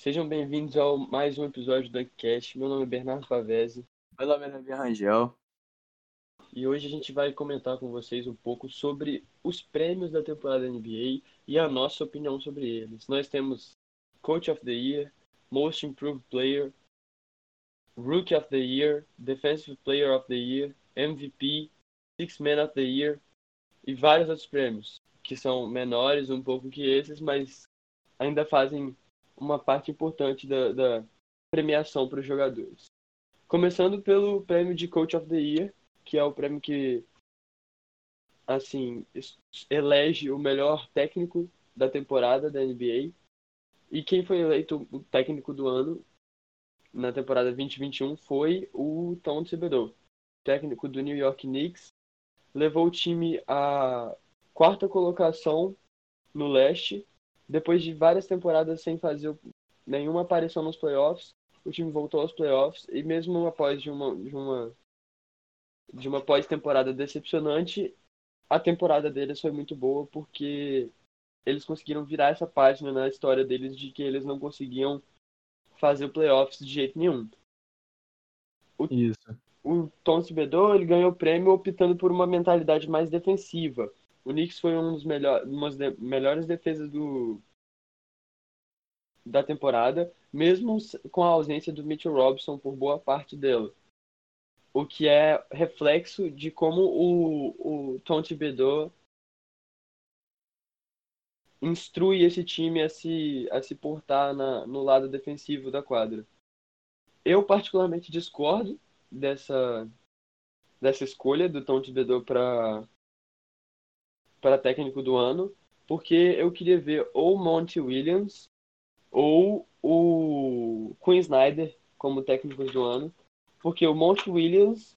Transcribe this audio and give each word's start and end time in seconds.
Sejam 0.00 0.26
bem-vindos 0.26 0.78
ao 0.78 0.96
mais 0.96 1.36
um 1.36 1.44
episódio 1.44 1.90
do 1.90 1.98
Dunkcast. 1.98 2.58
Meu 2.58 2.70
nome 2.70 2.84
é 2.84 2.86
Bernardo 2.86 3.28
Pavese. 3.28 3.86
Meu 4.18 4.26
nome 4.26 4.46
é 4.46 4.50
Davi 4.50 4.72
Rangel. 4.72 5.36
E 6.54 6.66
hoje 6.66 6.86
a 6.86 6.90
gente 6.90 7.12
vai 7.12 7.34
comentar 7.34 7.76
com 7.76 7.90
vocês 7.90 8.26
um 8.26 8.34
pouco 8.34 8.66
sobre 8.66 9.22
os 9.44 9.60
prêmios 9.60 10.10
da 10.10 10.22
temporada 10.22 10.66
NBA 10.66 11.20
e 11.46 11.58
a 11.58 11.68
nossa 11.68 12.02
opinião 12.02 12.40
sobre 12.40 12.66
eles. 12.66 13.06
Nós 13.08 13.28
temos 13.28 13.76
Coach 14.22 14.50
of 14.50 14.64
the 14.64 14.72
Year, 14.72 15.12
Most 15.50 15.84
Improved 15.84 16.24
Player, 16.30 16.72
Rookie 17.94 18.34
of 18.34 18.48
the 18.48 18.56
Year, 18.56 19.04
Defensive 19.18 19.76
Player 19.84 20.16
of 20.16 20.26
the 20.28 20.34
Year, 20.34 20.74
MVP, 20.96 21.70
Six 22.18 22.38
Man 22.38 22.64
of 22.64 22.72
the 22.72 22.80
Year 22.80 23.20
e 23.86 23.94
vários 23.94 24.30
outros 24.30 24.46
prêmios 24.46 25.02
que 25.22 25.36
são 25.36 25.68
menores 25.68 26.30
um 26.30 26.42
pouco 26.42 26.70
que 26.70 26.88
esses, 26.88 27.20
mas 27.20 27.68
ainda 28.18 28.46
fazem 28.46 28.96
uma 29.40 29.58
parte 29.58 29.90
importante 29.90 30.46
da, 30.46 30.72
da 30.72 31.04
premiação 31.50 32.08
para 32.08 32.20
os 32.20 32.26
jogadores. 32.26 32.86
Começando 33.48 34.00
pelo 34.00 34.42
prêmio 34.42 34.74
de 34.74 34.86
Coach 34.86 35.16
of 35.16 35.26
the 35.26 35.40
Year, 35.40 35.74
que 36.04 36.18
é 36.18 36.22
o 36.22 36.32
prêmio 36.32 36.60
que 36.60 37.04
assim 38.46 39.06
elege 39.68 40.30
o 40.30 40.38
melhor 40.38 40.88
técnico 40.90 41.50
da 41.74 41.88
temporada 41.88 42.50
da 42.50 42.60
NBA. 42.60 43.12
E 43.90 44.02
quem 44.04 44.24
foi 44.24 44.38
eleito 44.38 44.86
o 44.92 45.00
técnico 45.00 45.52
do 45.52 45.66
ano 45.66 46.04
na 46.92 47.12
temporada 47.12 47.52
2021 47.52 48.16
foi 48.16 48.68
o 48.72 49.18
Tom 49.22 49.42
Thibodeau, 49.42 49.94
técnico 50.44 50.88
do 50.88 51.00
New 51.00 51.16
York 51.16 51.46
Knicks. 51.46 51.88
Levou 52.54 52.86
o 52.86 52.90
time 52.90 53.42
à 53.46 54.16
quarta 54.52 54.88
colocação 54.88 55.76
no 56.34 56.48
leste, 56.48 57.06
depois 57.50 57.82
de 57.82 57.92
várias 57.92 58.26
temporadas 58.26 58.80
sem 58.80 58.96
fazer 58.96 59.36
nenhuma 59.84 60.22
aparição 60.22 60.62
nos 60.62 60.76
playoffs. 60.76 61.34
O 61.64 61.70
time 61.70 61.90
voltou 61.90 62.20
aos 62.20 62.32
playoffs 62.32 62.86
e 62.90 63.02
mesmo 63.02 63.46
após 63.46 63.82
de 63.82 63.90
uma, 63.90 64.14
de 64.16 64.34
uma 64.34 64.74
de 65.92 66.08
uma 66.08 66.20
pós-temporada 66.20 66.94
decepcionante, 66.94 67.92
a 68.48 68.60
temporada 68.60 69.10
deles 69.10 69.40
foi 69.40 69.50
muito 69.50 69.74
boa 69.74 70.06
porque 70.06 70.88
eles 71.44 71.64
conseguiram 71.64 72.04
virar 72.04 72.28
essa 72.28 72.46
página 72.46 72.92
na 72.92 73.08
história 73.08 73.44
deles 73.44 73.76
de 73.76 73.90
que 73.90 74.02
eles 74.02 74.24
não 74.24 74.38
conseguiam 74.38 75.02
fazer 75.78 76.04
o 76.04 76.12
playoffs 76.12 76.60
de 76.60 76.72
jeito 76.72 76.96
nenhum. 76.96 77.28
O, 78.78 78.86
Isso. 78.88 79.36
O 79.64 79.88
Tom 80.04 80.22
Thibodeau, 80.22 80.74
ele 80.74 80.86
ganhou 80.86 81.10
o 81.10 81.16
prêmio 81.16 81.52
optando 81.52 81.96
por 81.96 82.12
uma 82.12 82.26
mentalidade 82.26 82.88
mais 82.88 83.10
defensiva. 83.10 83.92
O 84.24 84.30
Knicks 84.30 84.60
foi 84.60 84.76
um 84.76 84.92
dos 84.92 85.04
melhor, 85.04 85.44
uma 85.44 85.70
das 85.70 85.98
melhores 85.98 86.46
defesas 86.46 86.90
do 86.90 87.40
da 89.24 89.42
temporada, 89.42 90.12
mesmo 90.32 90.78
com 91.10 91.22
a 91.22 91.28
ausência 91.28 91.72
do 91.72 91.84
Mitchell 91.84 92.12
Robinson 92.12 92.58
por 92.58 92.74
boa 92.74 92.98
parte 92.98 93.36
dela 93.36 93.72
o 94.72 94.86
que 94.86 95.08
é 95.08 95.44
reflexo 95.50 96.30
de 96.30 96.50
como 96.50 96.82
o, 96.82 97.94
o 97.94 98.00
Tom 98.00 98.22
Thibodeau 98.22 98.92
instrui 101.60 102.22
esse 102.24 102.42
time 102.44 102.82
a 102.82 102.88
se, 102.88 103.48
a 103.50 103.60
se 103.62 103.74
portar 103.74 104.34
na, 104.34 104.66
no 104.66 104.82
lado 104.82 105.08
defensivo 105.08 105.70
da 105.70 105.82
quadra. 105.82 106.26
Eu 107.24 107.44
particularmente 107.44 108.10
discordo 108.10 108.80
dessa, 109.10 109.88
dessa 110.80 111.04
escolha 111.04 111.48
do 111.48 111.64
Tom 111.64 111.82
Thibodeau 111.82 112.24
para 112.24 112.88
para 114.40 114.56
técnico 114.56 115.02
do 115.02 115.16
ano, 115.16 115.54
porque 115.86 116.14
eu 116.14 116.50
queria 116.50 116.80
ver 116.80 117.10
ou 117.12 117.36
Monty 117.36 117.78
Williams 117.78 118.48
ou 119.10 119.66
o 119.82 120.94
Quinn 121.04 121.18
Snyder 121.18 121.76
como 121.98 122.22
técnicos 122.22 122.72
do 122.72 122.82
ano, 122.82 123.12
porque 123.60 123.86
o 123.86 123.94
Monte 123.94 124.30
Williams, 124.30 124.96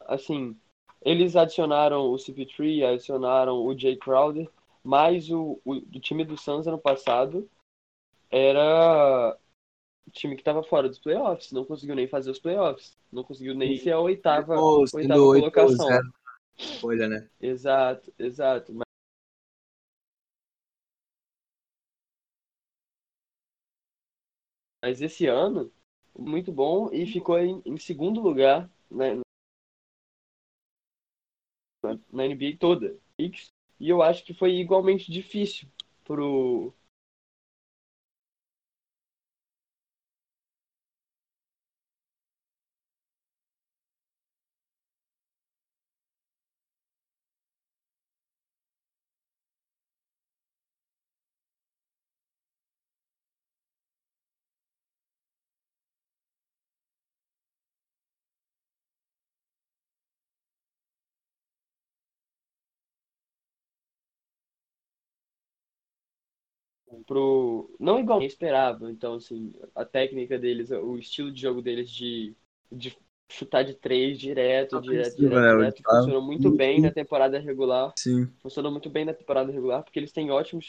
assim, 0.00 0.56
eles 1.02 1.36
adicionaram 1.36 2.10
o 2.10 2.16
CP3, 2.16 2.82
adicionaram 2.84 3.64
o 3.64 3.78
Jay 3.78 3.96
Crowder, 3.96 4.48
mas 4.82 5.30
o, 5.30 5.60
o, 5.64 5.74
o 5.74 6.00
time 6.00 6.24
do 6.24 6.36
Suns 6.36 6.66
ano 6.66 6.78
passado 6.78 7.48
era 8.30 9.36
o 10.06 10.10
time 10.10 10.34
que 10.34 10.42
estava 10.42 10.62
fora 10.62 10.88
dos 10.88 10.98
playoffs, 10.98 11.52
não 11.52 11.64
conseguiu 11.64 11.94
nem 11.94 12.06
fazer 12.06 12.30
os 12.30 12.38
playoffs, 12.38 12.96
não 13.10 13.24
conseguiu 13.24 13.54
nem 13.54 13.76
ser 13.76 13.92
a 13.92 14.00
oitava, 14.00 14.60
oitava 14.60 15.20
colocação. 15.20 16.00
Coisa, 16.80 17.08
né? 17.08 17.28
Exato, 17.40 18.12
exato. 18.18 18.72
Mas 24.84 25.00
esse 25.00 25.26
ano 25.26 25.72
muito 26.14 26.52
bom 26.52 26.90
e 26.92 27.06
ficou 27.06 27.38
em, 27.38 27.62
em 27.64 27.78
segundo 27.78 28.20
lugar 28.20 28.70
né, 28.90 29.18
na 32.12 32.26
NBA 32.26 32.58
toda. 32.58 32.94
E 33.18 33.32
eu 33.80 34.02
acho 34.02 34.22
que 34.22 34.34
foi 34.34 34.56
igualmente 34.56 35.10
difícil 35.10 35.66
pro 36.04 36.70
pro 67.06 67.74
não 67.78 67.98
igual 67.98 68.20
eu 68.20 68.26
esperava. 68.26 68.90
Então, 68.90 69.14
assim, 69.14 69.52
a 69.74 69.84
técnica 69.84 70.38
deles, 70.38 70.70
o 70.70 70.96
estilo 70.96 71.30
de 71.30 71.40
jogo 71.40 71.62
deles 71.62 71.90
de, 71.90 72.34
de 72.70 72.96
chutar 73.28 73.64
de 73.64 73.74
três 73.74 74.18
direto, 74.18 74.80
direto, 74.80 75.16
direto, 75.16 75.34
né? 75.34 75.56
direto, 75.56 75.82
funcionou 75.82 76.22
muito 76.22 76.50
bem 76.50 76.80
na 76.80 76.90
temporada 76.90 77.38
regular. 77.38 77.92
Sim. 77.96 78.30
Funcionou 78.40 78.70
muito 78.70 78.88
bem 78.90 79.04
na 79.04 79.14
temporada 79.14 79.50
regular, 79.50 79.82
porque 79.82 79.98
eles 79.98 80.12
têm 80.12 80.30
ótimos 80.30 80.66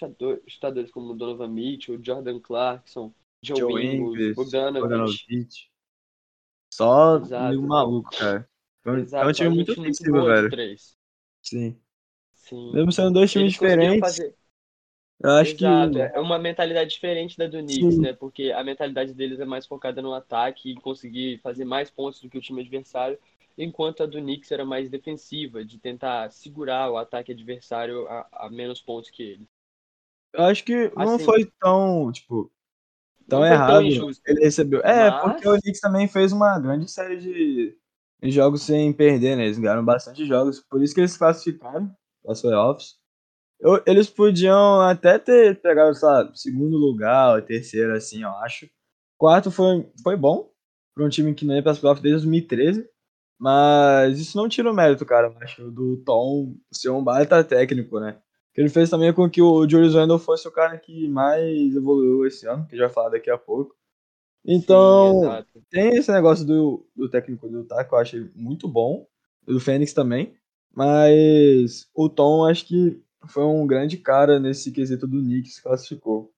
chutadores 0.47 0.91
como 0.91 1.13
Donovan 1.13 1.49
Mitchell, 1.49 1.99
Jordan 2.01 2.39
Clarkson, 2.39 3.13
Joe, 3.41 3.59
Joe 3.59 3.85
Ingles, 3.85 4.35
Bogdanovich. 4.35 5.69
Só 6.69 7.19
meio 7.19 7.61
maluco, 7.61 8.09
cara. 8.11 8.47
É 8.85 9.25
um 9.25 9.31
time 9.31 9.49
muito 9.49 9.71
ofensivo, 9.71 10.25
velho. 10.25 10.77
Sim. 11.41 11.79
Sim. 12.33 12.73
Mesmo 12.73 12.91
sendo 12.91 13.11
dois 13.11 13.31
times 13.31 13.53
diferentes. 13.53 14.19
Eu 15.21 15.31
acho 15.31 15.55
Exato, 15.55 15.93
que. 15.93 15.99
é 15.99 16.19
uma 16.19 16.37
mentalidade 16.37 16.89
diferente 16.89 17.37
da 17.37 17.47
do 17.47 17.59
Knicks, 17.59 17.95
Sim. 17.95 18.01
né? 18.01 18.13
Porque 18.13 18.51
a 18.51 18.63
mentalidade 18.63 19.13
deles 19.13 19.39
é 19.39 19.45
mais 19.45 19.65
focada 19.65 20.01
no 20.01 20.13
ataque 20.13 20.71
e 20.71 20.75
conseguir 20.75 21.39
fazer 21.39 21.63
mais 21.63 21.89
pontos 21.89 22.19
do 22.21 22.29
que 22.29 22.37
o 22.37 22.41
time 22.41 22.61
adversário, 22.61 23.17
enquanto 23.57 24.03
a 24.03 24.05
do 24.05 24.19
Knicks 24.19 24.51
era 24.51 24.65
mais 24.65 24.89
defensiva, 24.89 25.63
de 25.63 25.79
tentar 25.79 26.29
segurar 26.31 26.91
o 26.91 26.97
ataque 26.97 27.31
adversário 27.31 28.07
a, 28.07 28.27
a 28.31 28.49
menos 28.49 28.81
pontos 28.81 29.09
que 29.09 29.23
ele. 29.23 29.47
Eu 30.33 30.43
acho 30.43 30.65
que 30.65 30.91
não 30.95 31.15
assim, 31.15 31.23
foi 31.23 31.51
tão, 31.59 32.11
tipo, 32.11 32.51
tão 33.27 33.45
errado. 33.45 33.83
Tão 33.95 34.11
ele 34.27 34.43
recebeu. 34.43 34.81
É, 34.81 35.09
Mas... 35.09 35.21
porque 35.21 35.47
o 35.47 35.59
Knicks 35.61 35.79
também 35.79 36.09
fez 36.09 36.33
uma 36.33 36.59
grande 36.59 36.91
série 36.91 37.17
de 37.17 37.77
jogos 38.31 38.63
sem 38.63 38.91
perder, 38.91 39.37
né? 39.37 39.45
Eles 39.45 39.57
ganharam 39.57 39.85
bastante 39.85 40.25
jogos, 40.25 40.59
por 40.69 40.83
isso 40.83 40.93
que 40.93 40.99
eles 40.99 41.15
classificaram 41.15 41.95
para 42.23 42.35
playoffs. 42.35 42.97
Eu, 43.65 43.81
eles 43.87 44.07
podiam 44.07 44.79
até 44.81 45.17
ter 45.17 45.59
pegado, 45.59 45.95
sabe, 45.95 46.39
segundo 46.39 46.77
lugar, 46.77 47.33
ou 47.35 47.41
terceiro, 47.41 47.95
assim, 47.95 48.21
eu 48.21 48.29
acho. 48.29 48.69
Quarto 49.17 49.49
foi, 49.49 49.89
foi 50.03 50.15
bom 50.15 50.51
para 50.93 51.03
um 51.03 51.09
time 51.09 51.33
que 51.33 51.43
não 51.43 51.55
ia 51.55 51.63
para 51.63 51.71
as 51.71 51.79
playoffs 51.79 52.03
desde 52.03 52.21
2013. 52.21 52.87
Mas 53.39 54.19
isso 54.19 54.37
não 54.37 54.47
tira 54.47 54.71
o 54.71 54.73
mérito, 54.73 55.03
cara, 55.03 55.27
eu 55.27 55.37
acho, 55.39 55.71
do 55.71 55.97
Tom 56.05 56.55
ser 56.71 56.89
um 56.91 57.03
baita 57.03 57.43
técnico, 57.43 57.99
né? 57.99 58.21
Que 58.53 58.61
ele 58.61 58.69
fez 58.69 58.87
também 58.87 59.11
com 59.11 59.27
que 59.27 59.41
o 59.41 59.67
Julius 59.67 59.95
Randle 59.95 60.19
fosse 60.19 60.47
o 60.47 60.51
cara 60.51 60.77
que 60.77 61.09
mais 61.09 61.75
evoluiu 61.75 62.23
esse 62.27 62.47
ano, 62.47 62.67
que 62.67 62.77
vai 62.77 62.87
falar 62.87 63.09
daqui 63.09 63.31
a 63.31 63.37
pouco. 63.37 63.75
Então, 64.45 65.23
Sim, 65.51 65.61
tem 65.71 65.97
esse 65.97 66.11
negócio 66.11 66.45
do, 66.45 66.87
do 66.95 67.09
técnico 67.09 67.49
do 67.49 67.61
Utah 67.61 67.83
que 67.83 67.93
eu 67.93 67.97
acho 67.97 68.29
muito 68.35 68.67
bom, 68.67 69.07
do 69.43 69.59
Fênix 69.59 69.91
também. 69.91 70.35
Mas 70.73 71.89
o 71.95 72.07
Tom, 72.07 72.45
acho 72.45 72.67
que 72.67 73.03
foi 73.29 73.43
um 73.43 73.65
grande 73.65 73.97
cara 73.97 74.39
nesse 74.39 74.71
quesito 74.71 75.07
do 75.07 75.19
Knicks 75.19 75.59
classificou. 75.59 76.33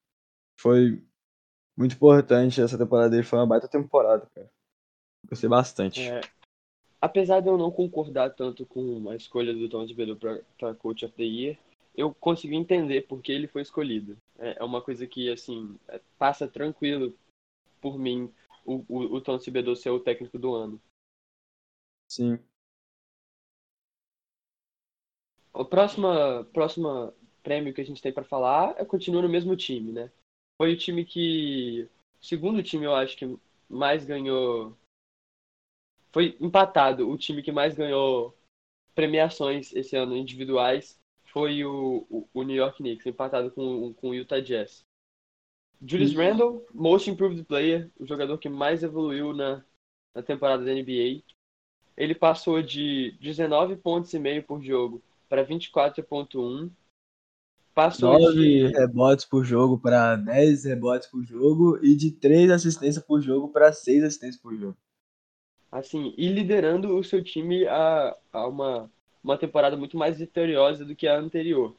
Foi 0.59 1.01
muito 1.77 1.95
importante 1.95 2.61
essa 2.61 2.77
temporada 2.77 3.09
dele, 3.09 3.23
foi 3.23 3.39
uma 3.39 3.47
baita 3.47 3.67
temporada, 3.67 4.27
cara. 4.33 4.49
Gostei 5.29 5.49
bastante. 5.49 6.01
É, 6.01 6.21
apesar 7.01 7.39
de 7.39 7.47
eu 7.47 7.57
não 7.57 7.71
concordar 7.71 8.33
tanto 8.33 8.65
com 8.65 9.09
a 9.09 9.15
escolha 9.15 9.53
do 9.53 9.69
Tom 9.69 9.85
Thibodeau 9.85 10.15
para 10.57 10.75
Coach 10.75 11.05
of 11.05 11.13
the 11.15 11.23
Year, 11.23 11.57
eu 11.95 12.13
consegui 12.13 12.55
entender 12.55 13.07
porque 13.07 13.31
ele 13.31 13.47
foi 13.47 13.61
escolhido. 13.61 14.17
É, 14.37 14.57
é 14.59 14.63
uma 14.63 14.81
coisa 14.81 15.05
que, 15.07 15.31
assim, 15.31 15.77
é, 15.87 15.99
passa 16.17 16.47
tranquilo 16.47 17.13
por 17.81 17.97
mim, 17.97 18.31
o, 18.65 18.83
o, 18.87 19.15
o 19.15 19.21
Tom 19.21 19.37
Thibodeau 19.37 19.75
ser 19.75 19.89
o 19.89 19.99
técnico 19.99 20.37
do 20.37 20.53
ano. 20.53 20.81
Sim. 22.07 22.39
O 25.57 25.65
próximo, 25.65 26.07
próximo 26.53 27.11
prêmio 27.41 27.73
que 27.73 27.81
a 27.81 27.83
gente 27.83 27.99
tem 27.99 28.13
para 28.13 28.23
falar 28.23 28.75
é 28.77 28.85
continua 28.85 29.23
no 29.23 29.29
mesmo 29.29 29.55
time, 29.55 29.91
né? 29.91 30.11
Foi 30.55 30.71
o 30.73 30.77
time 30.77 31.03
que. 31.03 31.89
Segundo 32.21 32.61
time, 32.61 32.85
eu 32.85 32.93
acho 32.93 33.17
que 33.17 33.39
mais 33.67 34.05
ganhou. 34.05 34.77
Foi 36.13 36.37
empatado. 36.39 37.09
O 37.09 37.17
time 37.17 37.41
que 37.41 37.51
mais 37.51 37.73
ganhou 37.73 38.37
premiações 38.93 39.73
esse 39.73 39.95
ano 39.95 40.15
individuais 40.15 40.99
foi 41.25 41.65
o, 41.65 42.05
o, 42.07 42.29
o 42.35 42.43
New 42.43 42.55
York 42.55 42.77
Knicks, 42.77 43.07
empatado 43.07 43.49
com, 43.49 43.93
com 43.95 44.09
o 44.09 44.15
Utah 44.15 44.39
Jazz. 44.39 44.85
Julius 45.81 46.13
uhum. 46.13 46.17
Randle, 46.17 46.65
Most 46.71 47.09
Improved 47.09 47.43
Player, 47.45 47.89
o 47.99 48.05
jogador 48.05 48.37
que 48.37 48.49
mais 48.49 48.83
evoluiu 48.83 49.33
na, 49.33 49.65
na 50.13 50.21
temporada 50.21 50.63
da 50.63 50.71
NBA. 50.71 51.23
Ele 51.95 52.13
passou 52.13 52.61
de 52.61 53.17
19 53.19 53.75
pontos 53.77 54.13
e 54.13 54.19
meio 54.19 54.43
por 54.43 54.61
jogo 54.61 55.01
para 55.27 55.45
24.1. 55.45 56.69
Passou 57.73 58.19
9 58.19 58.33
de... 58.33 58.67
rebotes 58.67 59.25
por 59.25 59.43
jogo 59.43 59.77
para 59.77 60.15
10 60.15 60.65
rebotes 60.65 61.07
por 61.07 61.23
jogo 61.23 61.77
e 61.83 61.95
de 61.95 62.11
3 62.11 62.49
assistências 62.49 63.03
por 63.03 63.21
jogo 63.21 63.49
para 63.49 63.71
6 63.71 64.03
assistências 64.03 64.41
por 64.41 64.55
jogo. 64.57 64.77
Assim, 65.71 66.13
e 66.17 66.27
liderando 66.27 66.97
o 66.97 67.03
seu 67.03 67.23
time 67.23 67.67
a, 67.67 68.17
a 68.31 68.47
uma, 68.47 68.91
uma 69.23 69.37
temporada 69.37 69.77
muito 69.77 69.97
mais 69.97 70.17
vitoriosa 70.17 70.83
do 70.85 70.95
que 70.95 71.07
a 71.07 71.19
anterior. 71.19 71.75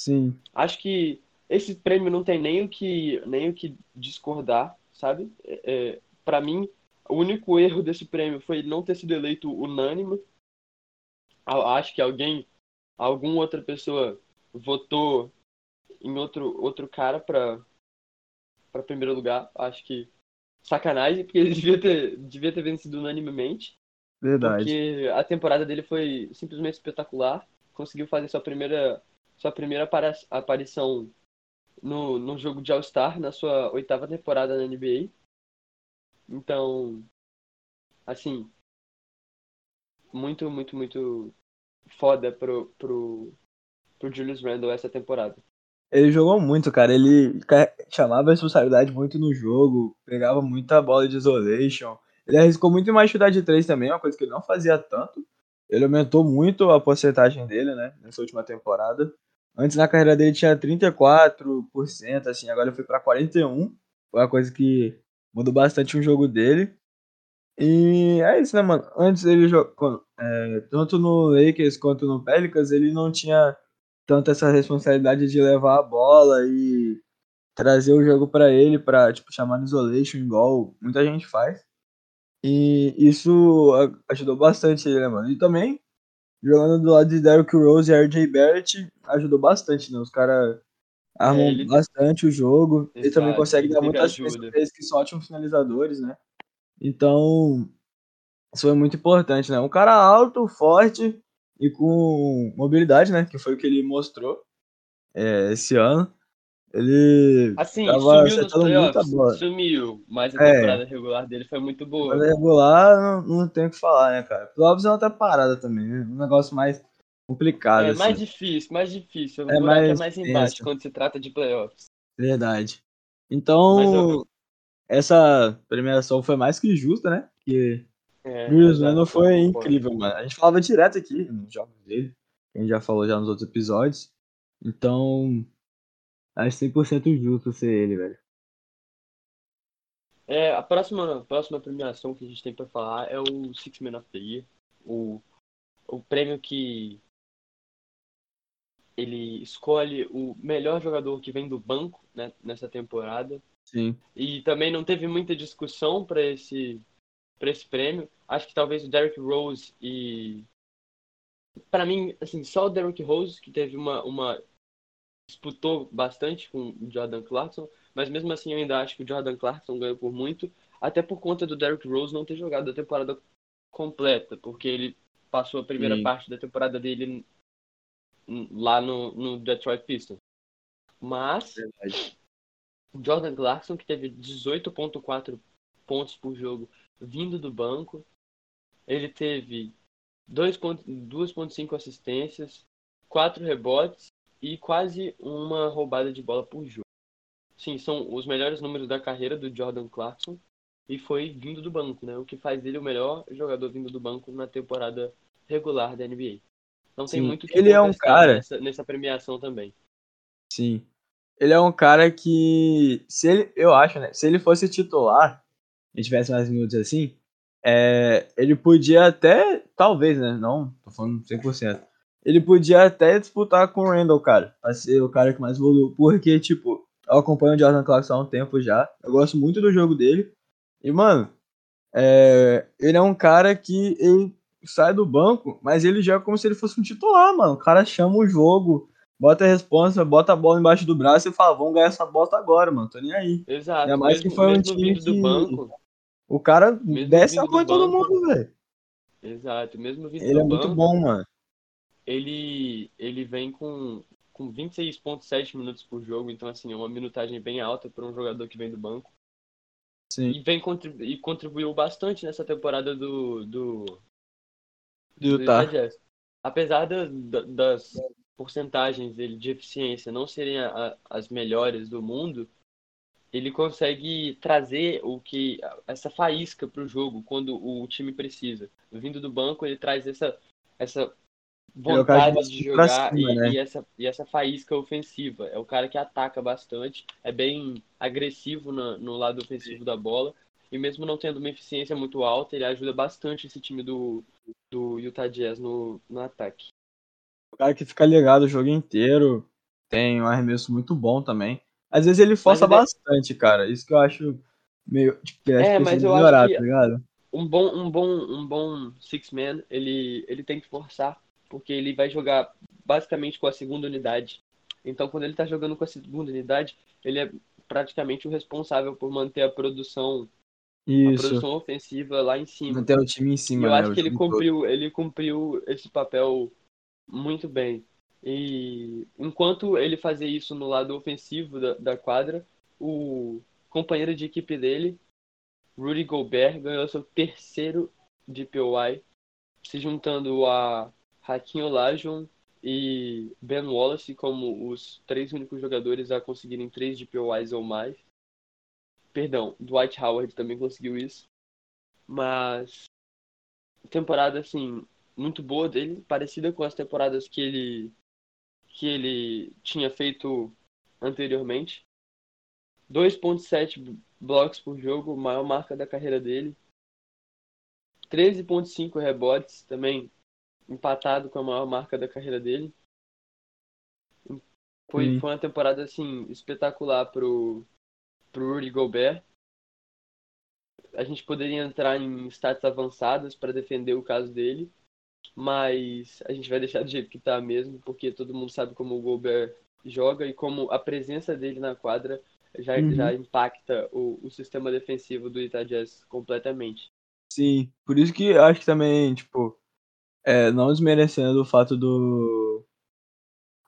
Sim. 0.00 0.36
Acho 0.54 0.78
que 0.80 1.22
esse 1.48 1.74
prêmio 1.74 2.10
não 2.10 2.24
tem 2.24 2.40
nem 2.40 2.62
o 2.62 2.68
que, 2.68 3.22
nem 3.26 3.50
o 3.50 3.54
que 3.54 3.76
discordar, 3.94 4.76
sabe? 4.92 5.30
É, 5.44 5.60
é 5.64 6.00
para 6.24 6.40
mim, 6.40 6.68
o 7.08 7.16
único 7.16 7.58
erro 7.58 7.82
desse 7.82 8.04
prêmio 8.04 8.40
foi 8.40 8.62
não 8.62 8.82
ter 8.82 8.94
sido 8.94 9.12
eleito 9.12 9.52
unânime. 9.52 10.20
Acho 11.44 11.94
que 11.94 12.00
alguém, 12.00 12.46
alguma 13.00 13.36
outra 13.36 13.62
pessoa 13.62 14.20
votou 14.52 15.32
em 16.02 16.16
outro, 16.18 16.60
outro 16.62 16.86
cara 16.86 17.18
para 17.18 17.58
para 18.70 18.82
primeiro 18.82 19.14
lugar. 19.14 19.50
Acho 19.56 19.82
que 19.84 20.08
sacanagem, 20.62 21.24
porque 21.24 21.38
ele 21.38 21.54
devia 21.54 21.80
ter, 21.80 22.16
devia 22.18 22.52
ter 22.52 22.62
vencido 22.62 22.98
unanimemente. 22.98 23.76
Verdade. 24.20 24.64
Porque 24.64 25.08
a 25.14 25.24
temporada 25.24 25.64
dele 25.64 25.82
foi 25.82 26.30
simplesmente 26.34 26.74
espetacular. 26.74 27.48
Conseguiu 27.72 28.06
fazer 28.06 28.28
sua 28.28 28.40
primeira, 28.40 29.02
sua 29.36 29.50
primeira 29.50 29.88
aparição 30.30 31.10
no, 31.82 32.18
no 32.18 32.38
jogo 32.38 32.60
de 32.60 32.70
All-Star, 32.70 33.18
na 33.18 33.32
sua 33.32 33.72
oitava 33.72 34.06
temporada 34.06 34.56
na 34.56 34.64
NBA. 34.64 35.08
Então, 36.28 37.02
assim, 38.06 38.48
muito, 40.12 40.48
muito, 40.50 40.76
muito 40.76 41.34
foda 41.98 42.30
pro, 42.32 42.72
pro, 42.78 43.32
pro 43.98 44.14
Julius 44.14 44.42
Randle 44.42 44.70
essa 44.70 44.88
temporada. 44.88 45.36
Ele 45.90 46.12
jogou 46.12 46.40
muito, 46.40 46.70
cara. 46.70 46.94
Ele 46.94 47.40
chamava 47.88 48.30
a 48.30 48.32
responsabilidade 48.32 48.92
muito 48.92 49.18
no 49.18 49.34
jogo, 49.34 49.96
pegava 50.06 50.40
muita 50.40 50.80
bola 50.80 51.08
de 51.08 51.16
isolation. 51.16 51.96
Ele 52.26 52.38
arriscou 52.38 52.70
muito 52.70 52.92
mais 52.92 53.10
chutar 53.10 53.30
de 53.30 53.42
três 53.42 53.66
também, 53.66 53.90
uma 53.90 53.98
coisa 53.98 54.16
que 54.16 54.24
ele 54.24 54.30
não 54.30 54.42
fazia 54.42 54.78
tanto. 54.78 55.24
Ele 55.68 55.84
aumentou 55.84 56.24
muito 56.24 56.70
a 56.70 56.80
porcentagem 56.80 57.46
dele, 57.46 57.74
né, 57.74 57.92
nessa 58.00 58.20
última 58.20 58.42
temporada. 58.42 59.12
Antes 59.56 59.76
na 59.76 59.88
carreira 59.88 60.16
dele 60.16 60.32
tinha 60.32 60.56
34%, 60.56 62.26
assim, 62.28 62.48
agora 62.48 62.68
ele 62.68 62.76
foi 62.76 62.84
para 62.84 63.00
41. 63.00 63.74
Foi 64.10 64.20
uma 64.20 64.28
coisa 64.28 64.52
que 64.52 64.96
mudou 65.34 65.52
bastante 65.52 65.96
o 65.96 66.02
jogo 66.02 66.28
dele. 66.28 66.72
E 67.60 68.22
é 68.22 68.40
isso, 68.40 68.56
né, 68.56 68.62
mano? 68.62 68.82
Antes 68.96 69.24
ele 69.26 69.46
jogou, 69.46 70.02
é, 70.18 70.60
tanto 70.70 70.98
no 70.98 71.28
Lakers 71.28 71.76
quanto 71.76 72.06
no 72.06 72.24
Pelicans, 72.24 72.70
ele 72.70 72.90
não 72.90 73.12
tinha 73.12 73.54
tanto 74.06 74.30
essa 74.30 74.50
responsabilidade 74.50 75.28
de 75.28 75.42
levar 75.42 75.78
a 75.78 75.82
bola 75.82 76.46
e 76.46 76.98
trazer 77.54 77.92
o 77.92 78.02
jogo 78.02 78.26
para 78.26 78.50
ele, 78.50 78.78
para 78.78 79.12
tipo 79.12 79.30
chamar 79.30 79.58
no 79.58 79.64
isolation 79.64 80.16
igual 80.16 80.74
muita 80.80 81.04
gente 81.04 81.26
faz. 81.26 81.62
E 82.42 82.94
isso 82.96 83.72
ajudou 84.08 84.36
bastante 84.36 84.88
ele, 84.88 85.00
né, 85.00 85.08
mano? 85.08 85.30
E 85.30 85.36
também 85.36 85.78
jogando 86.42 86.82
do 86.82 86.92
lado 86.92 87.10
de 87.10 87.20
Derrick 87.20 87.54
Rose 87.54 87.92
e 87.92 87.94
RJ 87.94 88.26
Barrett 88.28 88.90
ajudou 89.04 89.38
bastante, 89.38 89.92
né? 89.92 89.98
Os 89.98 90.10
caras 90.10 90.58
armam 91.18 91.42
é, 91.42 91.48
ele... 91.48 91.66
bastante 91.66 92.26
o 92.26 92.30
jogo. 92.30 92.90
Exato, 92.94 92.98
ele 92.98 93.10
também 93.10 93.36
consegue 93.36 93.68
dar 93.68 93.82
muitas 93.82 94.04
assistências 94.04 94.72
que 94.72 94.82
são 94.82 94.98
ótimos 94.98 95.26
finalizadores, 95.26 96.00
né? 96.00 96.16
Então, 96.80 97.68
isso 98.54 98.66
foi 98.66 98.74
muito 98.74 98.96
importante, 98.96 99.50
né? 99.50 99.60
Um 99.60 99.68
cara 99.68 99.92
alto, 99.92 100.48
forte 100.48 101.20
e 101.58 101.70
com 101.70 102.52
mobilidade, 102.56 103.12
né? 103.12 103.26
Que 103.26 103.38
foi 103.38 103.54
o 103.54 103.56
que 103.56 103.66
ele 103.66 103.82
mostrou 103.82 104.42
é, 105.14 105.52
esse 105.52 105.76
ano. 105.76 106.12
Ele 106.72 107.52
assim, 107.56 107.86
sumiu 107.86 108.36
nos 108.42 108.52
playoffs, 108.52 109.38
sumiu, 109.38 110.04
mas 110.08 110.34
a 110.36 110.42
é. 110.44 110.52
temporada 110.52 110.84
regular 110.84 111.26
dele 111.26 111.44
foi 111.44 111.58
muito 111.58 111.84
boa. 111.84 112.14
A 112.14 112.26
regular 112.28 113.24
não, 113.26 113.38
não 113.38 113.48
tem 113.48 113.66
o 113.66 113.70
que 113.70 113.76
falar, 113.76 114.12
né, 114.12 114.22
cara? 114.22 114.46
Playoffs 114.46 114.84
é 114.84 114.90
outra 114.90 115.10
parada 115.10 115.56
também, 115.56 115.84
né? 115.84 116.06
Um 116.08 116.16
negócio 116.16 116.54
mais 116.54 116.80
complicado. 117.26 117.86
É 117.86 117.90
assim. 117.90 117.98
mais 117.98 118.18
difícil, 118.18 118.72
mais 118.72 118.92
difícil. 118.92 119.50
é 119.50 119.58
mais, 119.58 119.90
é 119.90 119.94
mais 119.96 120.16
embaixo 120.16 120.62
quando 120.62 120.80
se 120.80 120.90
trata 120.90 121.18
de 121.18 121.30
playoffs. 121.30 121.90
Verdade. 122.16 122.80
Então. 123.28 124.24
Essa 124.98 125.60
premiação 125.68 126.22
foi 126.22 126.36
mais 126.36 126.58
que 126.58 126.76
justa, 126.76 127.10
né? 127.10 127.28
Porque 127.36 127.86
é, 128.24 128.48
Julius 128.50 128.80
Randle 128.80 129.06
foi 129.06 129.38
incrível, 129.38 129.94
mano. 129.94 130.14
A 130.14 130.22
gente 130.22 130.36
falava 130.36 130.60
direto 130.60 130.98
aqui 130.98 131.24
nos 131.30 131.52
jogos 131.52 131.76
dele. 131.84 132.14
A 132.54 132.58
gente 132.58 132.68
já 132.68 132.80
falou 132.80 133.06
já 133.06 133.18
nos 133.18 133.28
outros 133.28 133.48
episódios. 133.48 134.12
Então, 134.62 135.46
Acho 136.34 136.58
100% 136.58 137.20
justo 137.20 137.52
ser 137.52 137.70
ele, 137.70 137.96
velho. 137.96 138.18
É, 140.26 140.54
a 140.54 140.62
próxima, 140.62 141.24
próxima 141.24 141.60
premiação 141.60 142.14
que 142.14 142.24
a 142.24 142.28
gente 142.28 142.42
tem 142.42 142.54
pra 142.54 142.66
falar 142.66 143.10
é 143.10 143.18
o 143.18 143.52
Six 143.52 143.80
Man 143.80 143.98
of 143.98 144.08
the 144.10 144.18
Year. 144.18 144.44
O, 144.84 145.20
o 145.88 146.00
prêmio 146.02 146.38
que 146.38 147.00
ele 148.96 149.42
escolhe 149.42 150.06
o 150.10 150.36
melhor 150.38 150.80
jogador 150.80 151.20
que 151.20 151.32
vem 151.32 151.48
do 151.48 151.58
banco 151.58 152.02
né, 152.14 152.32
nessa 152.42 152.68
temporada. 152.68 153.42
Sim. 153.70 153.96
E 154.16 154.42
também 154.42 154.72
não 154.72 154.82
teve 154.82 155.06
muita 155.06 155.36
discussão 155.36 156.04
para 156.04 156.20
esse, 156.20 156.80
pra 157.38 157.50
esse 157.50 157.66
prêmio. 157.66 158.10
Acho 158.26 158.48
que 158.48 158.54
talvez 158.54 158.84
o 158.84 158.90
Derrick 158.90 159.18
Rose 159.20 159.72
e. 159.80 160.44
Para 161.70 161.86
mim, 161.86 162.16
assim, 162.20 162.42
só 162.42 162.66
o 162.66 162.70
Derrick 162.70 163.00
Rose, 163.02 163.40
que 163.40 163.52
teve 163.52 163.76
uma, 163.76 164.02
uma 164.02 164.42
disputou 165.28 165.88
bastante 165.92 166.50
com 166.50 166.70
o 166.70 166.90
Jordan 166.90 167.22
Clarkson, 167.22 167.68
mas 167.94 168.08
mesmo 168.08 168.32
assim 168.32 168.52
eu 168.52 168.58
ainda 168.58 168.80
acho 168.80 168.96
que 168.96 169.04
o 169.04 169.06
Jordan 169.06 169.36
Clarkson 169.36 169.78
ganhou 169.78 169.96
por 169.96 170.12
muito, 170.12 170.50
até 170.80 171.00
por 171.00 171.20
conta 171.20 171.46
do 171.46 171.56
Derrick 171.56 171.86
Rose 171.86 172.12
não 172.12 172.24
ter 172.24 172.36
jogado 172.36 172.70
a 172.70 172.74
temporada 172.74 173.16
completa, 173.70 174.36
porque 174.36 174.66
ele 174.66 174.96
passou 175.30 175.60
a 175.60 175.64
primeira 175.64 175.96
Sim. 175.96 176.02
parte 176.02 176.28
da 176.28 176.36
temporada 176.36 176.80
dele 176.80 177.24
lá 178.50 178.80
no, 178.80 179.12
no 179.12 179.38
Detroit 179.38 179.84
Pistons. 179.84 180.18
Mas 181.00 181.54
Jordan 182.94 183.34
Clarkson, 183.34 183.76
que 183.76 183.86
teve 183.86 184.08
18.4 184.10 185.38
pontos 185.86 186.16
por 186.16 186.34
jogo 186.34 186.68
vindo 187.00 187.38
do 187.38 187.50
banco, 187.50 188.04
ele 188.86 189.08
teve 189.08 189.72
2.5 190.28 191.74
assistências, 191.74 192.64
4 193.08 193.44
rebotes 193.44 194.08
e 194.40 194.56
quase 194.56 195.14
uma 195.18 195.68
roubada 195.68 196.12
de 196.12 196.22
bola 196.22 196.44
por 196.44 196.64
jogo. 196.66 196.84
Sim, 197.56 197.76
são 197.78 198.12
os 198.14 198.26
melhores 198.26 198.60
números 198.60 198.88
da 198.88 198.98
carreira 198.98 199.36
do 199.36 199.54
Jordan 199.54 199.88
Clarkson 199.88 200.38
e 200.88 200.98
foi 200.98 201.30
vindo 201.30 201.60
do 201.60 201.70
banco, 201.70 202.06
né? 202.06 202.16
O 202.16 202.24
que 202.24 202.36
faz 202.36 202.64
ele 202.64 202.78
o 202.78 202.82
melhor 202.82 203.24
jogador 203.30 203.70
vindo 203.70 203.90
do 203.90 204.00
banco 204.00 204.32
na 204.32 204.46
temporada 204.46 205.12
regular 205.46 205.96
da 205.96 206.04
NBA. 206.04 206.40
Não 206.96 207.06
tem 207.06 207.20
Sim, 207.20 207.26
muito 207.26 207.46
que 207.46 207.58
ele 207.58 207.70
é 207.70 207.80
um 207.80 207.92
cara 207.92 208.34
nessa, 208.34 208.60
nessa 208.60 208.84
premiação 208.84 209.38
também. 209.38 209.74
Sim. 210.52 210.86
Ele 211.40 211.54
é 211.54 211.60
um 211.60 211.72
cara 211.72 212.10
que 212.10 213.04
se 213.08 213.26
ele, 213.26 213.52
eu 213.56 213.74
acho, 213.74 213.98
né, 213.98 214.12
se 214.12 214.26
ele 214.26 214.38
fosse 214.38 214.68
titular 214.68 215.42
e 215.94 216.02
tivesse 216.02 216.30
mais 216.30 216.48
minutos 216.50 216.74
assim, 216.76 217.16
é, 217.64 218.28
ele 218.36 218.54
podia 218.54 219.06
até, 219.06 219.62
talvez, 219.74 220.18
né, 220.18 220.36
não, 220.38 220.74
tô 220.84 220.90
falando 220.90 221.22
100%, 221.22 221.80
ele 222.24 222.40
podia 222.40 222.84
até 222.84 223.18
disputar 223.18 223.68
com 223.68 223.82
o 223.82 223.90
Randall, 223.90 224.20
cara, 224.20 224.54
pra 224.60 224.74
ser 224.74 225.00
o 225.00 225.08
cara 225.08 225.32
que 225.32 225.40
mais 225.40 225.56
evoluiu. 225.56 225.94
Porque, 225.96 226.38
tipo, 226.38 226.86
eu 227.08 227.18
acompanho 227.18 227.54
o 227.54 227.58
Jordan 227.58 227.82
Clarkson 227.82 228.14
há 228.14 228.20
um 228.20 228.26
tempo 228.26 228.60
já. 228.60 228.88
Eu 229.02 229.10
gosto 229.10 229.36
muito 229.36 229.60
do 229.60 229.72
jogo 229.72 229.94
dele. 229.94 230.30
E, 230.82 230.92
mano, 230.92 231.30
é, 231.94 232.66
ele 232.78 232.96
é 232.96 233.00
um 233.00 233.14
cara 233.14 233.54
que 233.54 233.96
ele 233.98 234.34
sai 234.64 234.92
do 234.92 235.06
banco, 235.06 235.58
mas 235.62 235.84
ele 235.84 236.02
joga 236.02 236.24
como 236.24 236.36
se 236.36 236.46
ele 236.46 236.54
fosse 236.54 236.78
um 236.78 236.82
titular, 236.82 237.34
mano. 237.34 237.54
O 237.54 237.58
cara 237.58 237.84
chama 237.84 238.16
o 238.16 238.26
jogo, 238.26 238.89
bota 239.20 239.44
a 239.44 239.48
responsa, 239.48 240.02
bota 240.02 240.32
a 240.32 240.36
bola 240.36 240.58
embaixo 240.58 240.86
do 240.86 240.94
braço 240.94 241.28
e 241.28 241.32
fala, 241.32 241.54
vamos 241.54 241.74
ganhar 241.74 241.88
essa 241.88 242.06
bola 242.06 242.38
agora, 242.38 242.70
mano. 242.70 242.88
Tô 242.88 242.98
nem 242.98 243.12
aí. 243.12 243.44
Exato. 243.46 243.82
Ainda 243.82 243.98
mais 243.98 244.16
mesmo, 244.16 244.30
que 244.30 244.36
foi 244.36 244.46
um 244.46 244.62
time 244.62 244.94
do 244.94 245.12
que... 245.12 245.20
banco. 245.20 245.70
O 246.26 246.40
cara 246.40 246.72
desce 246.72 247.38
a 247.38 247.44
mão 247.44 247.66
todo 247.66 247.90
mundo, 247.90 248.28
velho. 248.28 248.50
Exato. 249.22 249.78
Mesmo 249.78 250.08
vindo 250.08 250.22
Ele 250.22 250.32
do 250.32 250.40
é 250.40 250.42
banco, 250.42 250.54
muito 250.54 250.74
bom, 250.74 251.00
mano. 251.00 251.26
Ele, 252.06 252.90
ele 252.98 253.24
vem 253.26 253.52
com, 253.52 254.02
com 254.32 254.50
26,7 254.50 255.54
minutos 255.54 255.82
por 255.82 256.02
jogo, 256.02 256.30
então, 256.30 256.48
assim, 256.48 256.72
é 256.72 256.76
uma 256.76 256.88
minutagem 256.88 257.38
bem 257.40 257.60
alta 257.60 257.90
para 257.90 258.06
um 258.06 258.14
jogador 258.14 258.48
que 258.48 258.56
vem 258.56 258.70
do 258.70 258.78
banco. 258.78 259.12
Sim. 260.10 260.30
E, 260.30 260.40
vem, 260.40 260.58
contribu 260.58 261.04
e 261.04 261.18
contribuiu 261.18 261.74
bastante 261.74 262.24
nessa 262.24 262.44
temporada 262.44 262.96
do, 262.96 263.44
do, 263.44 263.84
do 265.16 265.26
Utah. 265.26 265.64
Jazz. 265.66 265.94
Apesar 266.42 266.86
da, 266.86 267.06
da, 267.06 267.42
das 267.42 267.92
porcentagens 268.40 269.14
dele 269.14 269.36
de 269.36 269.50
eficiência 269.50 270.10
não 270.10 270.26
serem 270.26 270.58
a, 270.58 270.68
a, 270.70 270.96
as 271.10 271.28
melhores 271.28 271.90
do 271.90 272.00
mundo, 272.00 272.48
ele 273.30 273.50
consegue 273.50 274.38
trazer 274.40 275.02
o 275.04 275.20
que 275.20 275.60
essa 275.86 276.08
faísca 276.08 276.66
para 276.66 276.82
o 276.82 276.88
jogo 276.88 277.22
quando 277.22 277.54
o 277.54 277.86
time 277.86 278.12
precisa. 278.12 278.70
Vindo 278.90 279.20
do 279.20 279.30
banco, 279.30 279.66
ele 279.66 279.76
traz 279.76 280.06
essa, 280.06 280.38
essa 280.78 281.12
vontade 281.76 282.48
de 282.48 282.64
jogar 282.64 283.10
cima, 283.10 283.30
e, 283.30 283.34
né? 283.36 283.50
e, 283.50 283.58
essa, 283.58 283.86
e 283.98 284.06
essa 284.06 284.24
faísca 284.24 284.74
ofensiva. 284.74 285.46
É 285.48 285.58
o 285.58 285.64
cara 285.66 285.86
que 285.86 285.98
ataca 285.98 286.40
bastante, 286.40 287.04
é 287.22 287.30
bem 287.30 287.84
agressivo 288.00 288.72
no, 288.72 288.96
no 288.96 289.18
lado 289.18 289.42
ofensivo 289.42 289.84
da 289.84 289.98
bola. 289.98 290.34
E 290.72 290.78
mesmo 290.78 291.04
não 291.04 291.18
tendo 291.18 291.40
uma 291.40 291.50
eficiência 291.50 291.94
muito 291.94 292.24
alta, 292.24 292.56
ele 292.56 292.64
ajuda 292.64 292.94
bastante 292.94 293.46
esse 293.46 293.60
time 293.60 293.82
do, 293.82 294.24
do 294.72 294.98
Utah 294.98 295.28
Jazz 295.28 295.58
no, 295.58 296.00
no 296.08 296.20
ataque. 296.20 296.68
O 297.52 297.56
cara 297.56 297.74
que 297.74 297.84
fica 297.84 298.04
ligado 298.06 298.42
o 298.42 298.48
jogo 298.48 298.68
inteiro, 298.68 299.46
tem 299.88 300.22
um 300.22 300.26
arremesso 300.26 300.72
muito 300.72 300.94
bom 300.94 301.20
também. 301.22 301.60
Às 301.90 302.06
vezes 302.06 302.20
ele 302.20 302.36
força 302.36 302.64
ele... 302.64 302.70
bastante, 302.70 303.34
cara. 303.34 303.68
Isso 303.68 303.86
que 303.86 303.92
eu 303.92 303.98
acho 303.98 304.38
meio. 304.86 305.18
Tipo, 305.24 305.50
é, 305.52 305.78
mas 305.78 306.02
eu 306.02 306.14
melhorar, 306.14 306.42
acho 306.42 306.48
que 306.48 306.54
tá 306.54 306.62
ligado? 306.62 307.04
Um 307.32 307.46
bom, 307.46 307.74
um 307.74 307.90
bom, 307.90 308.06
um 308.06 308.46
bom 308.46 308.92
six 309.00 309.30
man, 309.30 309.62
ele, 309.70 310.24
ele 310.28 310.42
tem 310.42 310.60
que 310.60 310.68
forçar 310.68 311.20
porque 311.48 311.72
ele 311.72 311.92
vai 311.92 312.08
jogar 312.08 312.50
basicamente 312.86 313.38
com 313.38 313.46
a 313.46 313.52
segunda 313.52 313.88
unidade. 313.88 314.40
Então, 314.84 315.08
quando 315.08 315.24
ele 315.24 315.32
está 315.32 315.44
jogando 315.44 315.76
com 315.76 315.84
a 315.84 315.86
segunda 315.86 316.30
unidade, 316.30 316.76
ele 317.04 317.18
é 317.18 317.30
praticamente 317.68 318.26
o 318.26 318.30
responsável 318.30 318.96
por 318.96 319.10
manter 319.10 319.42
a 319.42 319.48
produção, 319.48 320.28
Isso. 320.86 321.26
a 321.26 321.28
produção 321.28 321.50
ofensiva 321.50 322.22
lá 322.22 322.38
em 322.38 322.46
cima. 322.46 322.80
Manter 322.80 322.98
o 322.98 323.04
time 323.04 323.34
em 323.34 323.36
cima. 323.36 323.66
eu 323.66 323.70
né, 323.70 323.78
acho 323.80 323.92
que 323.92 324.00
ele 324.00 324.12
cumpriu, 324.12 324.64
ele 324.64 324.90
cumpriu 324.90 325.62
esse 325.66 325.88
papel 325.88 326.50
muito 327.12 327.48
bem. 327.48 327.84
E 328.22 329.06
enquanto 329.18 329.78
ele 329.78 329.96
fazia 329.96 330.28
isso 330.28 330.54
no 330.54 330.66
lado 330.66 330.94
ofensivo 330.94 331.58
da, 331.58 331.74
da 331.74 331.96
quadra, 331.96 332.46
o 332.78 333.40
companheiro 333.68 334.14
de 334.14 334.26
equipe 334.26 334.58
dele, 334.58 334.98
Rudy 335.76 336.04
Gobert, 336.04 336.60
ganhou 336.60 336.86
seu 336.88 337.02
terceiro 337.02 337.90
DPOI, 338.28 339.02
se 339.62 339.80
juntando 339.80 340.44
a 340.46 340.92
Hakim 341.22 341.62
Olajuwon 341.62 342.26
e 342.62 343.34
Ben 343.40 343.66
Wallace 343.66 344.14
como 344.14 344.68
os 344.68 345.02
três 345.06 345.32
únicos 345.32 345.60
jogadores 345.60 346.10
a 346.10 346.20
conseguirem 346.20 346.68
três 346.68 346.98
DPOIs 346.98 347.52
ou 347.52 347.62
mais. 347.62 347.96
Perdão, 349.12 349.56
Dwight 349.58 350.00
Howard 350.00 350.34
também 350.34 350.58
conseguiu 350.58 350.96
isso. 350.96 351.26
Mas 352.06 352.84
temporada 353.88 354.40
assim 354.40 354.86
muito 355.20 355.42
boa 355.42 355.68
dele, 355.68 356.02
parecida 356.08 356.52
com 356.52 356.64
as 356.64 356.74
temporadas 356.74 357.28
que 357.28 357.40
ele 357.40 357.92
que 358.68 358.86
ele 358.86 359.52
tinha 359.62 359.90
feito 359.90 360.50
anteriormente. 361.00 361.84
2.7 362.90 363.98
blocos 364.20 364.60
por 364.60 364.78
jogo, 364.78 365.16
maior 365.16 365.44
marca 365.44 365.76
da 365.76 365.86
carreira 365.86 366.20
dele. 366.20 366.56
13.5 368.10 368.98
rebotes, 368.98 369.62
também 369.64 370.10
empatado 370.68 371.28
com 371.28 371.40
a 371.40 371.42
maior 371.42 371.66
marca 371.66 371.98
da 371.98 372.08
carreira 372.08 372.40
dele. 372.40 372.72
Foi, 374.90 375.18
foi 375.20 375.30
uma 375.30 375.38
temporada 375.38 375.84
assim 375.84 376.26
espetacular 376.30 377.06
pro, 377.06 377.66
pro 378.32 378.54
Rudy 378.54 378.70
Gobert. 378.70 379.22
A 380.94 381.04
gente 381.04 381.22
poderia 381.22 381.62
entrar 381.62 382.00
em 382.00 382.26
status 382.28 382.64
avançadas 382.64 383.34
para 383.34 383.52
defender 383.52 383.94
o 383.94 384.02
caso 384.02 384.32
dele, 384.32 384.70
mas 385.34 386.22
a 386.26 386.32
gente 386.32 386.48
vai 386.48 386.58
deixar 386.58 386.82
do 386.82 386.90
jeito 386.90 387.10
que 387.10 387.18
tá 387.18 387.40
mesmo, 387.40 387.80
porque 387.84 388.12
todo 388.12 388.34
mundo 388.34 388.50
sabe 388.50 388.74
como 388.74 388.96
o 388.96 389.02
Gobert 389.02 389.54
joga 389.84 390.26
e 390.26 390.34
como 390.34 390.70
a 390.70 390.78
presença 390.78 391.36
dele 391.36 391.58
na 391.58 391.74
quadra 391.74 392.20
já, 392.58 392.76
uhum. 392.76 392.92
já 392.92 393.12
impacta 393.12 393.88
o, 393.92 394.18
o 394.22 394.30
sistema 394.30 394.70
defensivo 394.70 395.30
do 395.30 395.40
Utah 395.40 395.64
Jazz 395.64 396.04
completamente. 396.04 396.92
Sim, 397.32 397.72
por 397.84 397.98
isso 397.98 398.12
que 398.12 398.24
eu 398.24 398.42
acho 398.42 398.60
que 398.60 398.66
também, 398.66 399.14
tipo, 399.14 399.56
é, 400.24 400.50
não 400.50 400.68
desmerecendo 400.68 401.40
o 401.40 401.44
fato 401.44 401.76
do, 401.76 402.64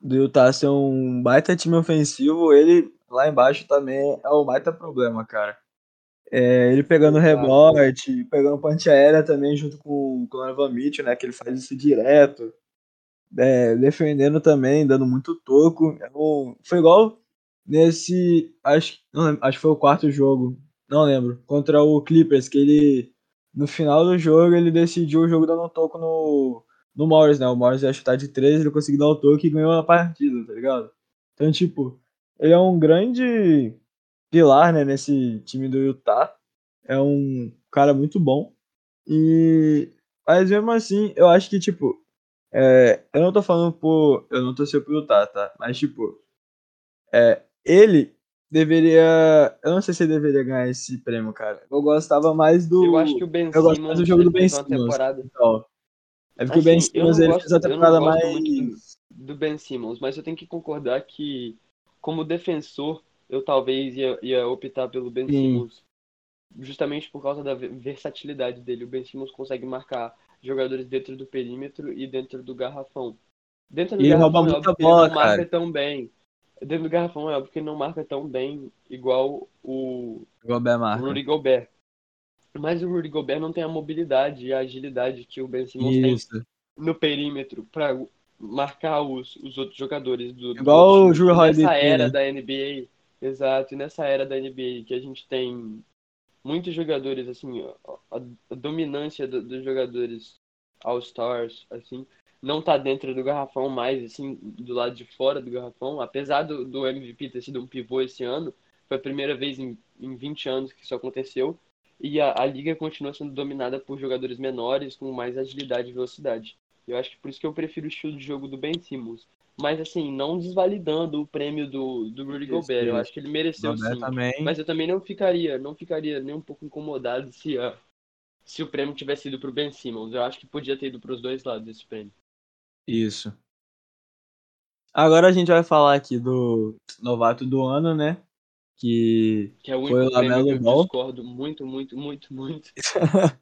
do 0.01 0.17
Utah 0.17 0.53
ser 0.53 0.69
um 0.69 1.23
baita 1.23 1.57
time 1.57 1.77
ofensivo, 1.77 2.53
ele 2.53 2.93
lá 3.09 3.29
embaixo 3.29 3.67
também 3.67 4.21
é 4.23 4.29
um 4.31 4.45
baita 4.45 4.73
problema, 4.73 5.25
cara. 5.25 5.57
É, 6.35 6.73
ele 6.73 6.83
pegando 6.83 7.19
rebote, 7.19 8.25
pegando 8.31 8.59
ponte 8.59 8.89
aérea 8.89 9.23
também 9.23 9.55
junto 9.55 9.77
com, 9.77 10.27
com 10.31 10.39
o 10.39 10.41
Donovan 10.41 10.71
Mitchell, 10.71 11.05
né, 11.05 11.15
que 11.15 11.27
ele 11.27 11.33
faz 11.33 11.59
isso 11.59 11.77
direto. 11.77 12.53
É, 13.39 13.77
defendendo 13.77 14.41
também, 14.41 14.87
dando 14.87 15.07
muito 15.07 15.35
toco. 15.45 15.99
Foi 16.65 16.79
igual 16.79 17.21
nesse. 17.67 18.55
Acho, 18.65 18.99
não, 19.13 19.39
acho 19.43 19.59
que 19.59 19.63
foi 19.63 19.71
o 19.71 19.77
quarto 19.77 20.11
jogo. 20.11 20.59
Não 20.89 21.05
lembro. 21.05 21.43
Contra 21.47 21.83
o 21.83 22.01
Clippers, 22.03 22.49
que 22.49 22.59
ele 22.59 23.13
no 23.55 23.67
final 23.67 24.05
do 24.05 24.19
jogo 24.19 24.55
ele 24.55 24.71
decidiu 24.71 25.21
o 25.21 25.29
jogo 25.29 25.47
dando 25.47 25.65
um 25.65 25.69
toco 25.69 25.99
no, 25.99 26.65
no 26.97 27.07
Morris, 27.07 27.39
né? 27.39 27.47
O 27.47 27.57
Morris 27.57 27.83
ia 27.83 27.93
chutar 27.93 28.17
de 28.17 28.29
13, 28.29 28.63
ele 28.63 28.71
conseguiu 28.71 29.01
dar 29.01 29.09
o 29.09 29.17
toque 29.17 29.47
e 29.49 29.51
ganhou 29.51 29.73
a 29.73 29.83
partida, 29.83 30.47
tá 30.47 30.53
ligado? 30.55 30.91
Então, 31.35 31.53
tipo, 31.53 32.01
ele 32.41 32.53
é 32.53 32.59
um 32.59 32.79
grande 32.79 33.75
pilar, 34.33 34.73
né, 34.73 34.85
nesse 34.85 35.39
time 35.41 35.69
do 35.69 35.79
Utah. 35.79 36.35
É 36.85 36.99
um 36.99 37.53
cara 37.71 37.95
muito 37.95 38.19
bom. 38.19 38.53
E 39.07 39.93
mas 40.27 40.51
mesmo 40.51 40.71
assim, 40.71 41.13
eu 41.17 41.29
acho 41.29 41.51
que, 41.51 41.59
tipo, 41.59 42.01
é, 42.53 43.03
eu 43.13 43.21
não 43.21 43.33
tô 43.33 43.43
falando 43.43 43.73
por. 43.73 44.27
Eu 44.31 44.43
não 44.43 44.55
tô 44.55 44.65
sendo 44.65 44.85
pro 44.85 44.95
Utah, 44.95 45.27
tá? 45.27 45.53
Mas, 45.59 45.79
tipo, 45.79 46.19
é, 47.13 47.43
ele 47.65 48.15
deveria. 48.51 49.59
Eu 49.63 49.73
não 49.73 49.83
sei 49.83 49.95
se 49.95 50.05
ele 50.05 50.15
deveria 50.15 50.45
ganhar 50.45 50.69
esse 50.69 50.99
prêmio, 50.99 51.33
cara. 51.33 51.63
Eu 51.71 51.83
gostava 51.83 52.33
mais 52.35 52.69
do. 52.69 52.85
Eu 52.85 52.97
acho 52.97 53.17
que 53.17 53.25
o 53.25 53.27
Ben 53.27 53.51
Eu 53.53 53.63
gosto 53.63 53.83
mais 53.83 53.99
do 53.99 54.05
jogo 54.05 54.25
do 54.25 54.31
Ben 54.31 54.49
Simmons. 54.49 54.69
Temporada... 54.69 55.23
Então, 55.25 55.65
é 56.37 56.45
porque 56.45 56.59
assim, 56.59 56.69
o 56.69 56.73
Ben 56.73 56.81
Simmons 56.81 57.19
ele 57.19 57.29
gosto, 57.29 57.41
fez 57.41 57.53
a 57.53 57.61
temporada 57.61 58.01
mais. 58.01 58.99
Do, 59.11 59.27
do, 59.27 59.35
Ben 59.35 59.59
Simmons, 59.59 59.99
mas 59.99 60.17
eu 60.17 60.23
tenho 60.23 60.37
que 60.37 60.47
concordar 60.47 61.01
que, 61.03 61.59
como 62.01 62.25
defensor, 62.25 63.03
eu 63.29 63.45
talvez 63.45 63.97
ia, 63.97 64.19
ia 64.23 64.47
optar 64.47 64.89
pelo 64.89 65.11
Ben 65.11 65.27
Sim. 65.27 65.33
Simmons. 65.33 65.85
Justamente 66.59 67.11
por 67.11 67.23
causa 67.23 67.43
da 67.43 67.55
versatilidade 67.55 68.61
dele. 68.61 68.85
O 68.85 68.89
Ben 68.89 69.05
Simmons 69.05 69.31
consegue 69.31 69.65
marcar 69.65 70.15
jogadores 70.43 70.87
dentro 70.87 71.17
do 71.17 71.25
perímetro 71.25 71.93
e 71.93 72.07
dentro 72.07 72.43
do 72.43 72.55
garrafão. 72.55 73.17
Dentro 73.71 73.97
do 73.97 74.05
e 74.05 74.09
garrafão, 74.09 74.31
rouba 74.31 74.53
muita 74.53 74.75
bola, 74.79 75.07
ele 75.07 75.15
não 75.15 75.21
marca 75.23 75.47
tão 75.47 75.73
bem 75.73 76.11
dentro 76.65 76.85
do 76.85 76.91
garrafão 76.91 77.31
é 77.31 77.41
porque 77.41 77.61
não 77.61 77.77
marca 77.77 78.05
tão 78.05 78.27
bem 78.27 78.71
igual 78.89 79.49
o 79.63 80.23
Gobert 80.45 80.79
marca. 80.79 81.05
Rudy 81.05 81.23
Gobert. 81.23 81.69
Mas 82.55 82.83
o 82.83 82.89
Rudy 82.89 83.09
Gobert 83.09 83.41
não 83.41 83.53
tem 83.53 83.65
a 83.65 83.69
mobilidade 83.69 84.47
e 84.47 84.53
a 84.53 84.59
agilidade 84.59 85.25
que 85.25 85.41
o 85.41 85.49
Ben 85.49 85.67
Simmons 85.67 85.97
Isso. 85.97 86.31
tem 86.31 86.43
no 86.77 86.95
perímetro 86.95 87.65
para 87.71 87.99
marcar 88.39 89.03
os, 89.03 89.37
os 89.37 89.57
outros 89.59 89.77
jogadores 89.77 90.33
do 90.33 90.53
igual 90.53 90.95
do, 90.95 91.07
o 91.07 91.15
Júlio 91.15 91.37
nessa 91.37 91.75
era 91.75 92.05
né? 92.05 92.11
da 92.11 92.21
NBA. 92.21 92.89
Exato, 93.23 93.73
e 93.73 93.77
nessa 93.77 94.05
era 94.05 94.27
da 94.27 94.37
NBA 94.37 94.85
que 94.85 94.93
a 94.95 95.01
gente 95.01 95.27
tem 95.29 95.83
muitos 96.45 96.75
jogadores 96.75 97.29
assim, 97.29 97.63
a, 98.11 98.17
a 98.51 98.55
dominância 98.55 99.29
do, 99.29 99.43
dos 99.43 99.65
jogadores 99.65 100.41
All 100.85 100.99
Stars, 100.99 101.67
assim, 101.71 102.07
não 102.43 102.61
tá 102.61 102.77
dentro 102.77 103.15
do 103.15 103.23
garrafão 103.25 103.69
mais, 103.69 104.05
assim, 104.05 104.35
do 104.43 104.75
lado 104.75 104.95
de 104.97 105.05
fora 105.17 105.41
do 105.41 105.51
garrafão. 105.51 106.01
Apesar 106.01 106.43
do, 106.43 106.65
do 106.65 106.87
MVP 106.87 107.31
ter 107.31 107.43
sido 107.43 107.63
um 107.63 107.67
pivô 107.67 108.01
esse 108.01 108.25
ano, 108.25 108.53
foi 108.89 108.97
a 108.97 109.01
primeira 109.01 109.37
vez 109.37 109.59
em, 109.59 109.79
em 110.01 110.17
20 110.17 110.49
anos 110.49 110.73
que 110.73 110.85
isso 110.85 110.95
aconteceu. 110.95 111.59
E 112.01 112.21
a, 112.21 112.35
a 112.37 112.47
liga 112.47 112.75
continua 112.75 113.15
sendo 113.15 113.33
dominada 113.33 113.79
por 113.79 113.99
jogadores 114.01 114.39
menores, 114.39 114.97
com 114.97 115.13
mais 115.13 115.39
agilidade 115.39 115.91
e 115.91 115.93
velocidade. 115.93 116.59
Eu 116.89 116.97
acho 116.97 117.11
que 117.13 117.19
por 117.19 117.29
isso 117.29 117.41
que 117.41 117.47
eu 117.47 117.55
prefiro 117.55 117.87
o 117.87 117.89
estilo 117.89 118.17
de 118.17 118.25
jogo 118.25 118.49
do 118.49 118.57
Ben 118.57 118.81
Simmons. 118.81 119.29
Mas 119.61 119.81
assim, 119.81 120.13
não 120.13 120.39
desvalidando 120.39 121.21
o 121.21 121.27
prêmio 121.27 121.71
do, 121.71 122.11
do 122.11 122.25
Rudy 122.25 122.47
Gobert. 122.47 122.87
Eu 122.87 122.97
acho 122.97 123.13
que 123.13 123.21
ele 123.21 123.29
mereceu 123.29 123.77
sim. 123.77 124.01
Também. 124.01 124.33
Mas 124.43 124.59
eu 124.59 124.65
também 124.65 124.87
não 124.87 125.01
ficaria, 125.01 125.59
não 125.59 125.75
ficaria 125.75 126.21
nem 126.21 126.35
um 126.35 126.41
pouco 126.41 126.65
incomodado 126.65 127.31
se, 127.33 127.57
se 128.45 128.63
o 128.63 128.69
prêmio 128.69 128.95
tivesse 128.95 129.29
ido 129.29 129.39
para 129.39 129.51
o 129.51 129.53
Ben 129.53 129.71
Simmons. 129.71 130.15
Eu 130.15 130.23
acho 130.23 130.39
que 130.39 130.47
podia 130.47 130.77
ter 130.77 130.87
ido 130.87 131.01
para 131.01 131.13
os 131.13 131.21
dois 131.21 131.45
lados 131.45 131.69
esse 131.69 131.87
prêmio. 131.87 132.13
Isso. 132.87 133.33
Agora 134.93 135.29
a 135.29 135.33
gente 135.33 135.49
vai 135.49 135.63
falar 135.63 135.95
aqui 135.95 136.19
do 136.19 136.77
novato 137.01 137.47
do 137.47 137.63
ano, 137.63 137.95
né? 137.95 138.23
Que, 138.77 139.55
que 139.63 139.71
é 139.71 139.77
o 139.77 139.87
foi 139.87 140.07
o 140.07 140.11
Lamelo 140.11 140.59
Ball. 140.59 140.79
Eu 140.79 140.83
discordo 140.83 141.25
muito, 141.25 141.65
muito, 141.65 141.97
muito, 141.97 142.35
muito. 142.35 142.73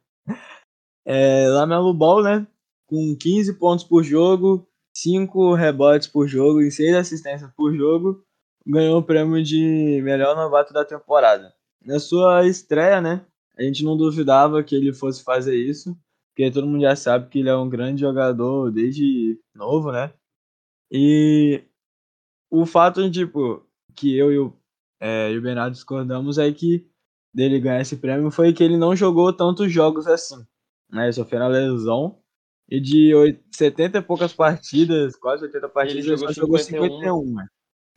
é, 1.03 1.47
Lamelo 1.49 1.93
Ball, 1.93 2.23
né? 2.23 2.47
Com 2.85 3.15
15 3.17 3.57
pontos 3.57 3.83
por 3.83 4.03
jogo, 4.03 4.67
5 5.01 5.55
rebotes 5.55 6.07
por 6.07 6.27
jogo 6.27 6.61
e 6.61 6.71
6 6.71 6.95
assistências 6.95 7.49
por 7.55 7.75
jogo, 7.75 8.23
ganhou 8.65 8.99
o 8.99 9.03
prêmio 9.03 9.43
de 9.43 9.99
melhor 10.03 10.35
novato 10.35 10.71
da 10.71 10.85
temporada. 10.85 11.53
Na 11.83 11.99
sua 11.99 12.45
estreia, 12.45 13.01
né? 13.01 13.25
A 13.57 13.63
gente 13.63 13.83
não 13.83 13.97
duvidava 13.97 14.63
que 14.63 14.75
ele 14.75 14.93
fosse 14.93 15.23
fazer 15.23 15.55
isso, 15.55 15.97
porque 16.29 16.51
todo 16.51 16.67
mundo 16.67 16.81
já 16.81 16.95
sabe 16.95 17.29
que 17.29 17.39
ele 17.39 17.49
é 17.49 17.55
um 17.55 17.69
grande 17.69 18.01
jogador 18.01 18.71
desde 18.71 19.39
novo, 19.55 19.91
né? 19.91 20.13
E 20.91 21.63
o 22.49 22.65
fato 22.65 23.09
tipo, 23.09 23.65
que 23.95 24.15
eu 24.15 24.31
e 24.31 24.37
o, 24.37 24.53
é, 24.99 25.31
e 25.31 25.37
o 25.37 25.41
Bernardo 25.41 25.73
discordamos 25.73 26.37
é 26.37 26.51
que 26.51 26.87
dele 27.33 27.59
ganhar 27.59 27.81
esse 27.81 27.97
prêmio 27.97 28.29
foi 28.29 28.53
que 28.53 28.63
ele 28.63 28.77
não 28.77 28.95
jogou 28.95 29.33
tantos 29.33 29.71
jogos 29.71 30.05
assim. 30.05 30.45
Né? 30.89 31.05
Ele 31.05 31.13
sofreu 31.13 31.39
uma 31.39 31.47
lesão 31.47 32.20
e 32.71 32.79
de 32.79 33.11
70 33.51 33.97
e 33.97 34.01
poucas 34.01 34.31
partidas, 34.31 35.17
quase 35.17 35.43
80 35.43 35.67
partidas, 35.67 36.05
ele 36.05 36.15
jogou, 36.17 36.33
jogou 36.33 36.57
51. 36.57 36.89
51 36.99 37.35
né? 37.35 37.47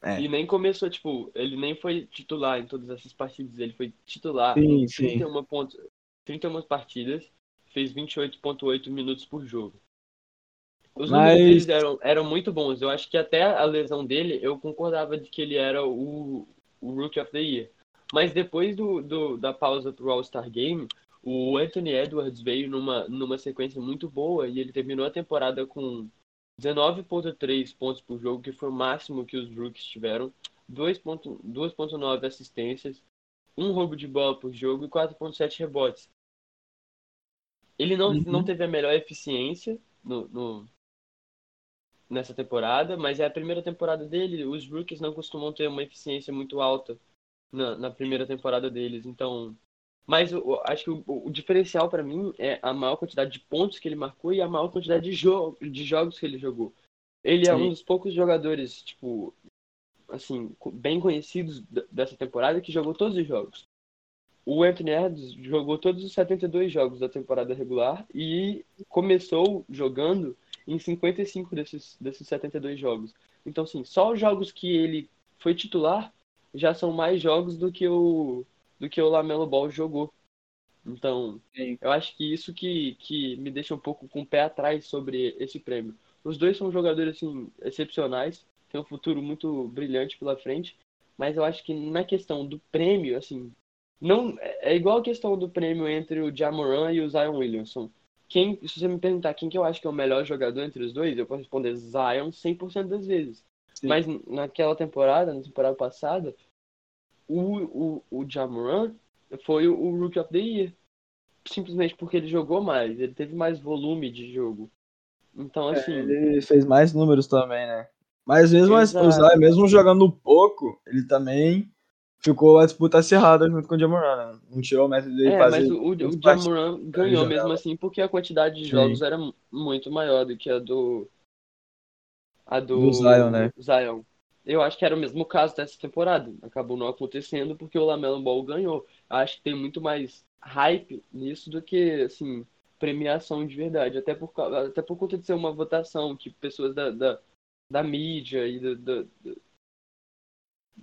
é. 0.03 0.21
E 0.21 0.29
nem 0.29 0.45
começou, 0.45 0.91
tipo, 0.91 1.31
ele 1.33 1.57
nem 1.57 1.77
foi 1.77 2.07
titular 2.07 2.59
em 2.59 2.67
todas 2.67 2.91
essas 2.91 3.13
partidas, 3.13 3.57
ele 3.61 3.73
foi 3.73 3.95
titular 4.05 4.55
sim, 4.55 4.83
em 4.83 4.87
31, 4.87 5.45
pontos, 5.45 5.81
31 6.25 6.61
partidas, 6.63 7.31
fez 7.67 7.93
28,8 7.95 8.91
minutos 8.91 9.25
por 9.25 9.47
jogo. 9.47 9.81
Os 10.93 11.09
Mas... 11.09 11.39
números 11.39 11.67
dele 11.67 11.79
eram, 11.79 11.99
eram 12.03 12.25
muito 12.25 12.53
bons. 12.53 12.83
Eu 12.83 12.91
acho 12.91 13.09
que 13.09 13.17
até 13.17 13.43
a 13.43 13.65
lesão 13.65 14.05
dele, 14.05 14.41
eu 14.43 14.59
concordava 14.59 15.17
de 15.17 15.29
que 15.29 15.41
ele 15.41 15.55
era 15.55 15.85
o, 15.87 16.49
o 16.81 16.95
Rookie 16.95 17.21
of 17.21 17.31
the 17.31 17.41
Year. 17.41 17.71
Mas 18.13 18.33
depois 18.33 18.75
do, 18.75 19.03
do 19.03 19.37
da 19.37 19.53
pausa 19.53 19.93
pro 19.93 20.11
All-Star 20.11 20.49
Game, 20.51 20.87
o 21.25 21.57
Anthony 21.57 21.93
Edwards 21.93 22.41
veio 22.43 22.69
numa, 22.69 23.09
numa 23.09 23.39
sequência 23.39 23.81
muito 23.81 24.11
boa 24.11 24.47
e 24.47 24.59
ele 24.61 24.73
terminou 24.73 25.07
a 25.07 25.11
temporada 25.11 25.67
com 25.67 26.09
19.3 26.61 27.75
pontos 27.77 28.03
por 28.03 28.21
jogo, 28.21 28.43
que 28.43 28.53
foi 28.53 28.69
o 28.69 28.73
máximo 28.73 29.25
que 29.25 29.39
os 29.39 29.49
rookies 29.57 29.87
tiveram, 29.87 30.33
2.9 30.71 32.27
assistências, 32.27 33.03
um 33.57 33.73
roubo 33.73 33.97
de 33.97 34.07
bola 34.07 34.39
por 34.39 34.53
jogo 34.53 34.85
e 34.85 34.89
4.7 34.89 35.61
rebotes. 35.61 36.11
Ele 37.79 37.97
não, 37.97 38.11
uhum. 38.11 38.23
não 38.23 38.45
teve 38.45 38.63
a 38.63 38.69
melhor 38.69 38.93
eficiência 38.93 39.81
no, 40.05 40.29
no, 40.29 40.69
nessa 42.09 42.35
temporada, 42.35 42.97
mas 42.99 43.19
é 43.19 43.25
a 43.25 43.31
primeira 43.31 43.63
temporada 43.63 44.07
dele. 44.07 44.45
Os 44.45 44.69
rookies 44.69 45.01
não 45.01 45.15
costumam 45.15 45.53
ter 45.53 45.69
uma 45.69 45.83
eficiência 45.83 46.33
muito 46.33 46.61
alta 46.61 46.99
na, 47.51 47.77
na 47.77 47.91
primeira 47.91 48.27
temporada 48.27 48.71
deles. 48.71 49.07
Então, 49.07 49.57
mas 50.07 50.33
eu, 50.33 50.61
acho 50.65 50.85
que 50.85 50.91
o, 50.91 51.03
o 51.07 51.31
diferencial 51.31 51.89
para 51.89 52.03
mim 52.03 52.33
é 52.39 52.59
a 52.63 52.73
maior 52.73 52.97
quantidade 52.97 53.33
de 53.33 53.41
pontos 53.41 53.79
que 53.79 53.89
ele 53.89 53.97
marcou 53.97 54.33
e 54.33 54.41
a 54.41 54.49
maior 54.49 54.69
quantidade 54.69 55.05
de, 55.05 55.13
jo 55.13 55.57
de 55.61 55.85
jogos 55.85 56.19
que 56.19 56.27
ele 56.27 56.39
jogou. 56.39 56.73
Ele 57.23 57.47
Sim. 57.47 57.51
é 57.51 57.55
um 57.55 57.71
dos 57.71 57.83
poucos 57.83 58.13
jogadores, 58.13 58.83
tipo, 58.83 59.35
assim, 60.09 60.55
bem 60.73 61.01
conhecidos 61.01 61.63
dessa 61.91 62.17
temporada 62.17 62.61
que 62.61 62.73
jogou 62.73 62.93
todos 62.95 63.17
os 63.17 63.27
jogos. 63.27 63.67
O 64.47 64.63
Anthony 64.63 64.91
Edwards 64.91 65.33
jogou 65.33 65.79
todos 65.79 66.05
os 66.05 66.13
72 66.13 66.71
jogos 66.71 67.01
da 67.01 67.09
temporada 67.09 67.55
regular 67.55 68.07
e 68.15 68.63
começou 68.91 69.65
jogando 69.71 70.37
em 70.67 70.79
55 70.79 71.57
desses, 71.57 71.97
desses 71.99 72.29
72 72.29 72.79
jogos. 72.79 73.15
Então, 73.47 73.65
assim, 73.65 73.85
só 73.85 74.13
os 74.13 74.21
jogos 74.21 74.53
que 74.53 74.71
ele 74.77 75.09
foi 75.39 75.55
titular 75.55 76.13
já 76.55 76.75
são 76.75 76.93
mais 76.93 77.23
jogos 77.23 77.57
do 77.57 77.73
que 77.73 77.89
o, 77.89 78.45
do 78.79 78.89
que 78.89 79.01
o 79.01 79.09
Lamelo 79.09 79.47
Ball 79.47 79.71
jogou. 79.71 80.13
Então, 80.87 81.41
Sim. 81.55 81.79
eu 81.81 81.91
acho 81.91 82.17
que 82.17 82.33
isso 82.33 82.53
que, 82.53 82.95
que 82.97 83.37
me 83.37 83.51
deixa 83.51 83.75
um 83.75 83.79
pouco 83.79 84.07
com 84.09 84.23
o 84.23 84.27
pé 84.27 84.43
atrás 84.43 84.87
sobre 84.87 85.35
esse 85.39 85.59
prêmio. 85.59 85.95
Os 86.23 86.37
dois 86.37 86.57
são 86.57 86.71
jogadores 86.71 87.17
assim, 87.17 87.51
excepcionais, 87.63 88.45
têm 88.71 88.81
um 88.81 88.85
futuro 88.85 89.23
muito 89.23 89.69
brilhante 89.69 90.19
pela 90.19 90.37
frente, 90.37 90.77
mas 91.17 91.37
eu 91.37 91.45
acho 91.45 91.65
que 91.65 91.73
na 91.73 92.05
questão 92.05 92.47
do 92.47 92.59
prêmio, 92.71 93.17
assim, 93.17 93.51
não 94.01 94.37
é 94.41 94.75
igual 94.75 94.99
a 94.99 95.03
questão 95.03 95.39
do 95.39 95.49
prêmio 95.49 95.89
entre 95.89 96.21
o 96.21 96.35
Jamoran 96.35 96.93
e 96.93 97.01
o 97.01 97.09
Zion 97.09 97.37
Williamson 97.37 97.91
quem, 98.35 98.59
se 98.67 98.81
você 98.81 98.89
me 98.89 98.99
perguntar 98.99 99.33
quem 99.35 99.49
que 99.49 99.57
eu 99.57 99.63
acho 99.63 99.81
que 99.81 99.87
é 99.87 99.91
o 99.91 99.93
melhor 99.93 100.25
jogador 100.25 100.63
entre 100.63 100.83
os 100.83 100.93
dois, 100.93 101.17
eu 101.17 101.25
posso 101.25 101.43
responder 101.43 101.77
Zion 101.77 102.33
100% 102.33 102.89
das 102.89 103.07
vezes. 103.07 103.45
Sim. 103.75 103.87
Mas 103.87 104.07
naquela 104.27 104.75
temporada, 104.75 105.33
na 105.33 105.41
temporada 105.41 105.77
passada, 105.77 106.35
o, 107.29 108.03
o, 108.11 108.21
o 108.21 108.31
Jamoran 108.31 108.93
foi 109.45 109.69
o, 109.69 109.79
o 109.79 109.99
Rookie 109.99 110.19
of 110.19 110.31
the 110.31 110.39
Year. 110.39 110.73
Simplesmente 111.47 111.95
porque 111.97 112.17
ele 112.17 112.29
jogou 112.29 112.63
mais, 112.63 112.99
ele 112.99 113.13
teve 113.13 113.35
mais 113.35 113.61
volume 113.61 114.11
de 114.11 114.33
jogo. 114.33 114.71
Então, 115.37 115.71
é, 115.71 115.79
assim. 115.79 115.93
É, 115.93 115.99
ele 115.99 116.41
fez 116.41 116.65
mais 116.65 116.93
números 116.95 117.27
também, 117.27 117.67
né? 117.67 117.87
Mas 118.25 118.53
mesmo, 118.53 118.75
o 118.75 118.85
Zion, 118.87 119.37
mesmo 119.37 119.69
jogando 119.69 120.11
pouco, 120.11 120.81
ele 120.87 121.07
também 121.07 121.71
ficou 122.19 122.59
a 122.59 122.65
disputa 122.65 122.99
acirrada 122.99 123.51
junto 123.51 123.69
com 123.69 123.75
o 123.75 123.79
Jamoran, 123.79 124.17
né? 124.17 124.39
Não 124.51 124.63
tirou 124.63 124.87
o 124.87 124.89
mérito 124.89 125.15
dele 125.15 125.35
é, 125.35 125.39
fazer. 125.39 125.61
Mas 125.61 125.71
o, 125.71 125.91
o 125.91 126.23
Jamoran 126.23 126.81
ganhou 126.85 127.27
mesmo 127.27 127.53
assim, 127.53 127.77
porque 127.77 128.01
a 128.01 128.09
quantidade 128.09 128.57
de 128.57 128.65
jogos 128.65 129.01
Sim. 129.01 129.05
era 129.05 129.19
muito 129.53 129.91
maior 129.91 130.25
do 130.25 130.37
que 130.37 130.49
a 130.49 130.59
do. 130.59 131.07
A 132.47 132.61
do, 132.61 132.81
do 132.81 132.93
Zion, 132.93 133.31
né? 133.31 133.51
Zion. 133.61 134.03
Eu 134.45 134.63
acho 134.63 134.79
que 134.79 134.85
era 134.85 134.95
o 134.95 134.99
mesmo 134.99 135.25
caso 135.25 135.57
dessa 135.57 135.79
temporada. 135.79 136.33
Acabou 136.43 136.77
não 136.77 136.89
acontecendo 136.89 137.57
porque 137.57 137.79
o 137.79 137.85
Lamelo 137.85 138.23
Ball 138.23 138.43
ganhou. 138.43 138.87
Acho 139.09 139.37
que 139.39 139.43
tem 139.43 139.55
muito 139.55 139.81
mais 139.81 140.25
hype 140.41 141.03
nisso 141.13 141.51
do 141.51 141.63
que, 141.63 142.03
assim, 142.03 142.47
premiação 142.79 143.47
de 143.47 143.57
verdade. 143.57 143.99
Até 143.99 144.15
por, 144.15 144.33
até 144.39 144.83
por 144.83 144.97
conta 144.97 145.17
de 145.17 145.27
ser 145.27 145.35
uma 145.35 145.53
votação 145.53 146.17
que 146.17 146.31
pessoas 146.31 146.75
da, 146.75 146.91
da, 146.91 147.21
da 147.71 147.83
mídia 147.83 148.47
e 148.47 148.61
da, 148.61 148.75
da, 148.75 149.09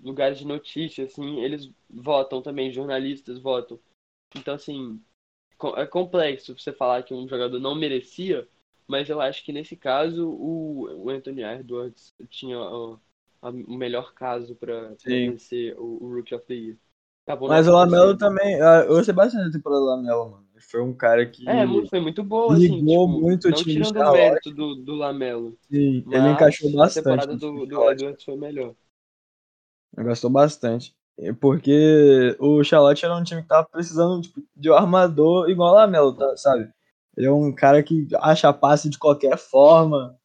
lugares 0.02 0.40
de 0.40 0.46
notícia, 0.46 1.06
assim, 1.06 1.40
eles 1.42 1.70
votam 1.90 2.42
também, 2.42 2.72
jornalistas 2.72 3.40
votam. 3.40 3.80
Então, 4.36 4.56
assim, 4.56 5.02
é 5.78 5.86
complexo 5.86 6.58
você 6.58 6.72
falar 6.72 7.04
que 7.04 7.14
um 7.14 7.28
jogador 7.28 7.60
não 7.60 7.76
merecia, 7.76 8.48
mas 8.88 9.10
eu 9.10 9.22
acho 9.22 9.44
que 9.44 9.54
nesse 9.54 9.76
caso 9.76 10.30
o, 10.30 11.10
Anthony 11.10 11.44
Edwards 11.44 12.14
tinha 12.30 12.58
o, 13.42 13.50
o 13.50 13.78
melhor 13.78 14.14
caso 14.14 14.56
para 14.56 14.96
vencer 15.06 15.76
o, 15.78 16.04
o, 16.04 16.16
Rookie 16.16 16.36
of 16.36 16.46
the 16.46 16.54
Year. 16.54 16.78
Acabou 17.26 17.50
mas 17.50 17.68
o 17.68 17.72
Lamelo 17.72 18.18
também, 18.18 18.56
eu 18.56 18.88
gostei 18.88 19.14
bastante 19.14 19.46
da 19.46 19.52
temporada 19.52 19.82
do 19.82 19.88
Lamelo, 19.88 20.32
mano. 20.32 20.48
Foi 20.70 20.82
um 20.82 20.94
cara 20.94 21.26
que. 21.26 21.48
É, 21.48 21.66
foi 21.90 22.00
muito 22.00 22.24
boa, 22.24 22.54
assim. 22.54 22.82
Ligou 22.82 23.08
tipo, 23.08 23.20
muito 23.20 23.48
o 23.48 23.52
time 23.52 23.74
tirando 23.74 24.10
o 24.10 24.12
mérito 24.12 24.52
do, 24.52 24.76
do 24.76 24.96
Lamelo. 24.96 25.58
Sim, 25.62 26.06
ele 26.10 26.30
encaixou 26.30 26.72
bastante. 26.72 27.08
A 27.08 27.18
temporada 27.18 27.38
do, 27.38 27.66
do 27.66 27.92
Edwards 27.92 28.24
foi 28.24 28.36
melhor. 28.36 28.76
Gastou 29.98 30.30
bastante. 30.30 30.96
Porque 31.40 32.36
o 32.40 32.64
Charlotte 32.64 33.06
era 33.06 33.16
um 33.16 33.24
time 33.24 33.42
que 33.42 33.48
tava 33.48 33.68
precisando 33.68 34.22
tipo, 34.22 34.42
de 34.56 34.70
um 34.70 34.74
armador 34.74 35.50
igual 35.50 35.74
o 35.74 35.76
Lamelo, 35.76 36.16
tá, 36.16 36.36
sabe? 36.38 36.72
Ele 37.16 37.28
é 37.28 37.32
um 37.32 37.54
cara 37.54 37.84
que 37.84 38.08
acha 38.16 38.52
passe 38.54 38.90
de 38.90 38.98
qualquer 38.98 39.38
forma. 39.38 40.18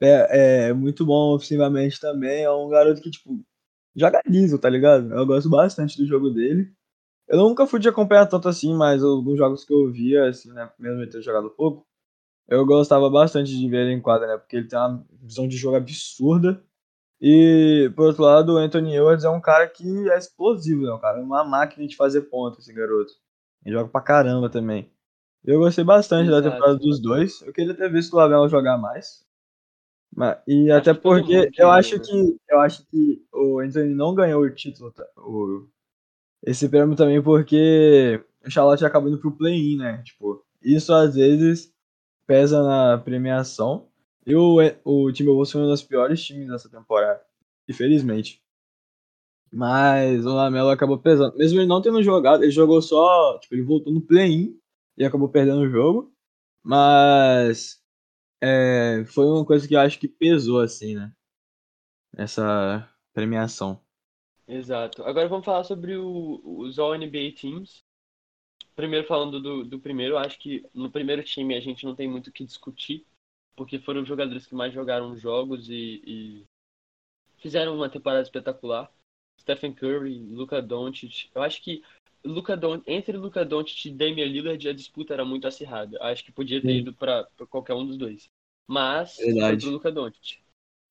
É, 0.00 0.68
é 0.68 0.72
muito 0.72 1.04
bom 1.04 1.34
ofensivamente 1.34 2.00
também. 2.00 2.42
É 2.44 2.50
um 2.50 2.68
garoto 2.68 3.00
que, 3.00 3.10
tipo, 3.10 3.40
joga 3.96 4.22
liso, 4.26 4.58
tá 4.58 4.68
ligado? 4.68 5.12
Eu 5.12 5.26
gosto 5.26 5.50
bastante 5.50 5.96
do 5.96 6.06
jogo 6.06 6.30
dele. 6.30 6.72
Eu 7.28 7.38
nunca 7.38 7.66
fui 7.66 7.78
de 7.80 7.88
acompanhar 7.88 8.26
tanto 8.26 8.48
assim, 8.48 8.74
mas 8.74 9.02
alguns 9.02 9.36
jogos 9.36 9.64
que 9.64 9.72
eu 9.72 9.90
via, 9.92 10.28
assim, 10.28 10.50
né, 10.52 10.70
mesmo 10.78 11.02
ele 11.02 11.10
ter 11.10 11.20
jogado 11.22 11.50
pouco, 11.50 11.86
eu 12.48 12.64
gostava 12.64 13.10
bastante 13.10 13.56
de 13.56 13.68
ver 13.68 13.82
ele 13.86 13.92
em 13.92 14.00
quadra, 14.00 14.26
né? 14.26 14.38
Porque 14.38 14.56
ele 14.56 14.68
tem 14.68 14.78
uma 14.78 15.04
visão 15.22 15.46
de 15.46 15.56
jogo 15.56 15.76
absurda. 15.76 16.62
E, 17.20 17.92
por 17.96 18.06
outro 18.06 18.22
lado, 18.22 18.54
o 18.54 18.56
Anthony 18.56 18.94
Edwards 18.96 19.24
é 19.24 19.28
um 19.30 19.40
cara 19.40 19.68
que 19.68 20.08
é 20.10 20.16
explosivo, 20.16 20.82
né? 20.82 20.92
Um 20.92 20.98
cara, 20.98 21.20
uma 21.20 21.44
máquina 21.44 21.86
de 21.86 21.96
fazer 21.96 22.22
ponto, 22.22 22.60
esse 22.60 22.72
garoto. 22.72 23.12
Ele 23.64 23.74
joga 23.74 23.90
pra 23.90 24.00
caramba 24.00 24.48
também. 24.48 24.90
Eu 25.44 25.58
gostei 25.58 25.84
bastante 25.84 26.28
Exato. 26.28 26.42
da 26.42 26.50
temporada 26.50 26.78
dos 26.78 27.00
dois. 27.00 27.42
Eu 27.42 27.52
queria 27.52 27.74
ter 27.74 27.90
visto 27.90 28.14
o 28.14 28.16
Lamelo 28.16 28.48
jogar 28.48 28.78
mais. 28.78 29.26
Mas, 30.18 30.36
e 30.48 30.68
acho 30.68 30.90
até 30.90 31.00
porque 31.00 31.48
eu 31.56 31.70
acho 31.70 31.96
né? 31.96 32.02
que 32.04 32.36
eu 32.48 32.58
acho 32.58 32.84
que 32.88 33.24
o 33.32 33.60
Anthony 33.60 33.94
não 33.94 34.16
ganhou 34.16 34.42
o 34.42 34.52
título, 34.52 34.90
tá? 34.90 35.06
o, 35.16 35.68
esse 36.42 36.68
prêmio 36.68 36.96
também 36.96 37.22
porque 37.22 38.20
o 38.44 38.50
Charlotte 38.50 38.84
acabou 38.84 39.08
indo 39.08 39.20
pro 39.20 39.30
play-in, 39.30 39.76
né? 39.76 40.02
Tipo, 40.02 40.44
isso 40.60 40.92
às 40.92 41.14
vezes 41.14 41.72
pesa 42.26 42.64
na 42.64 42.98
premiação. 42.98 43.86
E 44.26 44.34
o, 44.34 44.56
o 44.84 45.12
Timberwolves 45.12 45.52
foi 45.52 45.60
um 45.60 45.68
dos 45.68 45.84
piores 45.84 46.20
times 46.20 46.48
dessa 46.48 46.68
temporada, 46.68 47.22
infelizmente. 47.68 48.42
Mas 49.52 50.26
o 50.26 50.34
Lamelo 50.34 50.70
acabou 50.70 50.98
pesando. 50.98 51.36
Mesmo 51.36 51.60
ele 51.60 51.68
não 51.68 51.80
tendo 51.80 52.02
jogado, 52.02 52.42
ele 52.42 52.50
jogou 52.50 52.82
só. 52.82 53.38
Tipo, 53.38 53.54
ele 53.54 53.62
voltou 53.62 53.92
no 53.92 54.00
play-in 54.00 54.58
e 54.96 55.04
acabou 55.04 55.28
perdendo 55.28 55.60
o 55.60 55.70
jogo. 55.70 56.12
Mas. 56.60 57.80
É, 58.40 59.04
foi 59.06 59.26
uma 59.26 59.44
coisa 59.44 59.66
que 59.66 59.74
eu 59.74 59.80
acho 59.80 59.98
que 59.98 60.08
pesou, 60.08 60.60
assim, 60.60 60.94
né? 60.94 61.12
essa 62.18 62.88
premiação. 63.12 63.80
Exato. 64.46 65.02
Agora 65.04 65.28
vamos 65.28 65.44
falar 65.44 65.64
sobre 65.64 65.96
o, 65.96 66.40
os 66.44 66.78
All-NBA 66.78 67.32
Teams. 67.38 67.84
Primeiro 68.74 69.06
falando 69.06 69.40
do, 69.40 69.64
do 69.64 69.78
primeiro, 69.78 70.16
acho 70.16 70.38
que 70.38 70.64
no 70.74 70.90
primeiro 70.90 71.22
time 71.22 71.54
a 71.54 71.60
gente 71.60 71.84
não 71.84 71.94
tem 71.94 72.08
muito 72.08 72.28
o 72.28 72.32
que 72.32 72.44
discutir, 72.44 73.04
porque 73.56 73.78
foram 73.78 74.02
os 74.02 74.08
jogadores 74.08 74.46
que 74.46 74.54
mais 74.54 74.72
jogaram 74.72 75.16
jogos 75.16 75.68
e, 75.68 76.02
e 76.06 76.44
fizeram 77.36 77.76
uma 77.76 77.90
temporada 77.90 78.22
espetacular. 78.22 78.90
Stephen 79.40 79.74
Curry, 79.74 80.18
Luka 80.18 80.60
Doncic. 80.62 81.30
Eu 81.34 81.42
acho 81.42 81.62
que 81.62 81.82
Luka 82.28 82.56
Don 82.56 82.82
entre 82.86 83.16
Luka 83.16 83.44
Doncic 83.44 83.86
e 83.86 83.90
Damian 83.90 84.26
Lillard 84.26 84.68
a 84.68 84.72
disputa 84.72 85.14
era 85.14 85.24
muito 85.24 85.46
acirrada. 85.46 85.98
Acho 86.02 86.24
que 86.24 86.30
podia 86.30 86.60
ter 86.60 86.68
Sim. 86.68 86.78
ido 86.78 86.92
para 86.92 87.26
qualquer 87.48 87.74
um 87.74 87.86
dos 87.86 87.96
dois. 87.96 88.28
Mas 88.66 89.16
Verdade. 89.16 89.48
foi 89.48 89.56
pro 89.58 89.70
Luka 89.70 89.90
Doncic. 89.90 90.38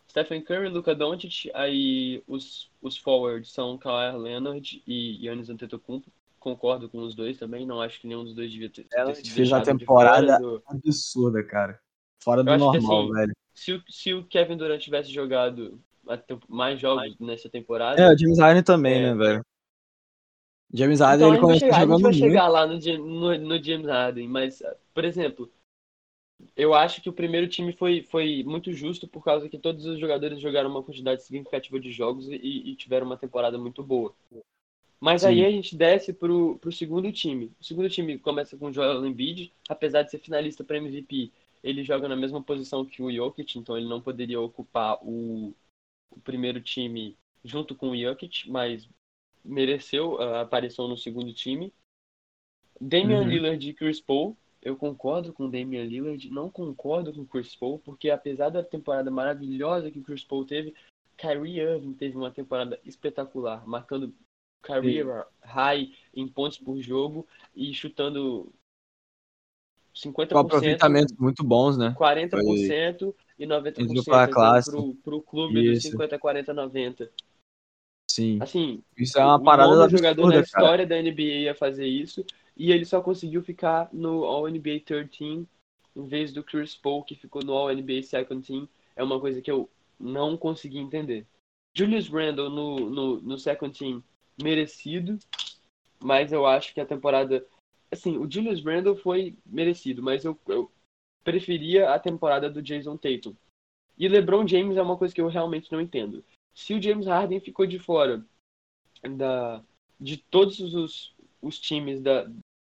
Stephen 0.09 0.41
Curry, 0.41 0.69
Luka 0.69 0.95
Doncic, 0.95 1.51
aí 1.53 2.23
os, 2.27 2.71
os 2.81 2.97
forwards 2.97 3.51
são 3.51 3.77
Kawhi 3.77 4.17
Leonard 4.17 4.81
e 4.87 5.17
Giannis 5.21 5.49
Antetokounmpo. 5.49 6.11
Concordo 6.39 6.89
com 6.89 6.99
os 6.99 7.13
dois 7.13 7.37
também, 7.37 7.65
não 7.65 7.81
acho 7.81 7.99
que 7.99 8.07
nenhum 8.07 8.23
dos 8.23 8.33
dois 8.33 8.49
devia 8.51 8.69
ter, 8.69 8.87
Ela 8.93 9.11
ter 9.11 9.25
fez 9.25 9.51
uma 9.51 9.61
temporada 9.61 10.39
do... 10.39 10.63
absurda, 10.65 11.43
cara. 11.43 11.79
Fora 12.23 12.43
do 12.43 12.57
normal, 12.57 13.01
assim, 13.01 13.11
velho. 13.13 13.33
Se 13.53 13.73
o, 13.73 13.83
se 13.89 14.13
o 14.13 14.23
Kevin 14.23 14.55
Durant 14.55 14.81
tivesse 14.81 15.11
jogado 15.11 15.79
mais 16.47 16.79
jogos 16.79 17.15
nessa 17.19 17.49
temporada. 17.49 18.01
É, 18.01 18.07
o 18.07 18.17
James 18.17 18.39
Harden 18.39 18.63
também, 18.63 18.93
é, 18.93 19.01
né, 19.01 19.15
velho? 19.15 19.45
James 20.73 20.99
Harden 20.99 21.27
então, 21.27 21.33
ele 21.33 21.41
começou 21.41 21.67
chegar, 21.67 21.79
jogando 21.81 22.07
A 22.07 22.11
gente 22.11 22.21
vai 22.21 22.29
muito. 22.29 22.31
chegar 22.31 22.47
lá 22.47 22.67
no, 22.67 22.97
no, 22.97 23.37
no 23.37 23.63
James 23.63 23.87
Harden, 23.87 24.27
mas, 24.27 24.61
por 24.93 25.05
exemplo, 25.05 25.51
eu 26.55 26.73
acho 26.73 27.01
que 27.01 27.09
o 27.09 27.13
primeiro 27.13 27.47
time 27.47 27.73
foi, 27.73 28.03
foi 28.03 28.43
muito 28.43 28.71
justo 28.73 29.07
por 29.07 29.23
causa 29.23 29.49
que 29.49 29.57
todos 29.57 29.85
os 29.85 29.99
jogadores 29.99 30.39
jogaram 30.39 30.69
uma 30.69 30.83
quantidade 30.83 31.23
significativa 31.23 31.79
de 31.79 31.91
jogos 31.91 32.27
e, 32.27 32.35
e 32.35 32.75
tiveram 32.75 33.05
uma 33.05 33.17
temporada 33.17 33.57
muito 33.57 33.81
boa. 33.81 34.13
Mas 34.99 35.21
Sim. 35.21 35.27
aí 35.27 35.45
a 35.45 35.51
gente 35.51 35.75
desce 35.75 36.11
pro, 36.11 36.57
pro 36.59 36.71
segundo 36.71 37.11
time. 37.11 37.51
O 37.59 37.63
segundo 37.63 37.89
time 37.89 38.17
começa 38.17 38.57
com 38.57 38.67
o 38.67 38.73
Joel 38.73 39.05
Embiid, 39.05 39.53
apesar 39.69 40.03
de 40.03 40.11
ser 40.11 40.19
finalista 40.19 40.63
para 40.63 40.77
MVP, 40.77 41.31
ele 41.63 41.83
joga 41.83 42.07
na 42.07 42.15
mesma 42.15 42.41
posição 42.41 42.85
que 42.85 43.01
o 43.01 43.11
Jokic, 43.11 43.57
então 43.57 43.77
ele 43.77 43.87
não 43.87 44.01
poderia 44.01 44.39
ocupar 44.39 44.97
o, 45.03 45.53
o 46.09 46.19
primeiro 46.21 46.61
time 46.61 47.15
junto 47.43 47.75
com 47.75 47.89
o 47.89 47.97
Jokic, 47.97 48.49
mas 48.49 48.87
mereceu 49.47 50.21
a 50.21 50.41
aparição 50.41 50.87
no 50.87 50.97
segundo 50.97 51.33
time. 51.33 51.73
Damian 52.79 53.21
uhum. 53.21 53.27
Lillard 53.27 53.69
e 53.69 53.73
Chris 53.73 53.99
Paul, 53.99 54.37
eu 54.61 54.75
concordo 54.75 55.33
com 55.33 55.49
Damian 55.49 55.85
Lillard, 55.85 56.29
não 56.29 56.49
concordo 56.49 57.13
com 57.13 57.25
Chris 57.25 57.55
Paul, 57.55 57.79
porque 57.79 58.09
apesar 58.09 58.49
da 58.49 58.63
temporada 58.63 59.09
maravilhosa 59.09 59.89
que 59.89 59.99
o 59.99 60.03
Chris 60.03 60.23
Paul 60.23 60.45
teve, 60.45 60.75
Kyrie 61.17 61.59
Irving 61.59 61.93
teve 61.93 62.15
uma 62.15 62.29
temporada 62.29 62.79
espetacular, 62.85 63.67
marcando 63.67 64.13
career 64.61 65.25
high 65.41 65.91
em 66.13 66.27
pontos 66.27 66.57
por 66.57 66.79
jogo 66.79 67.27
e 67.55 67.73
chutando 67.73 68.53
50%. 69.95 70.31
Com 70.31 70.39
aproveitamentos 70.39 71.15
muito 71.17 71.43
bons, 71.43 71.77
né? 71.77 71.95
40% 71.97 72.99
Foi... 72.99 73.15
e 73.39 73.47
90% 73.47 74.05
para 74.05 74.31
classe. 74.31 74.69
Pro, 74.69 74.93
pro 74.95 75.21
clube 75.21 75.71
Isso. 75.71 75.87
do 75.87 75.91
50, 75.91 76.19
40, 76.19 76.53
90. 76.53 77.11
Sim. 78.17 78.39
Assim, 78.41 78.81
isso 78.97 79.19
é 79.19 79.23
uma 79.23 79.39
parada 79.39 79.77
da 79.77 79.87
jogador 79.87 80.33
na 80.33 80.39
história 80.39 80.87
da 80.87 80.99
NBA 80.99 81.51
a 81.51 81.53
fazer 81.53 81.85
isso 81.85 82.25
e 82.57 82.71
ele 82.71 82.83
só 82.83 82.99
conseguiu 82.99 83.43
ficar 83.43 83.89
no 83.93 84.23
All-NBA 84.23 84.79
13 84.83 85.45
em 85.95 86.07
vez 86.07 86.33
do 86.33 86.43
Chris 86.43 86.75
Paul 86.75 87.03
que 87.03 87.13
ficou 87.13 87.43
no 87.43 87.53
All-NBA 87.53 88.01
Second 88.01 88.43
Team. 88.43 88.67
É 88.95 89.03
uma 89.03 89.19
coisa 89.19 89.39
que 89.39 89.51
eu 89.51 89.69
não 89.99 90.35
consegui 90.35 90.79
entender. 90.79 91.27
Julius 91.75 92.09
Randle 92.09 92.49
no, 92.49 92.89
no, 92.89 93.21
no 93.21 93.37
Second 93.37 93.77
Team 93.77 94.03
merecido, 94.41 95.19
mas 96.03 96.33
eu 96.33 96.47
acho 96.47 96.73
que 96.73 96.81
a 96.81 96.87
temporada 96.87 97.45
assim, 97.91 98.17
o 98.17 98.27
Julius 98.27 98.65
Randle 98.65 98.95
foi 98.95 99.35
merecido, 99.45 100.01
mas 100.01 100.25
eu, 100.25 100.35
eu 100.47 100.71
preferia 101.23 101.91
a 101.91 101.99
temporada 101.99 102.49
do 102.49 102.63
Jason 102.63 102.97
Tatum. 102.97 103.35
E 103.95 104.07
LeBron 104.07 104.47
James 104.47 104.75
é 104.75 104.81
uma 104.81 104.97
coisa 104.97 105.13
que 105.13 105.21
eu 105.21 105.27
realmente 105.27 105.71
não 105.71 105.79
entendo 105.79 106.23
se 106.57 106.73
o 106.73 106.81
James 106.81 107.05
Harden 107.05 107.39
ficou 107.39 107.67
de 107.67 107.77
fora 107.77 108.25
da, 109.15 109.63
de 109.99 110.17
todos 110.17 110.59
os, 110.59 111.15
os 111.39 111.59
times 111.59 112.01
da, 112.01 112.23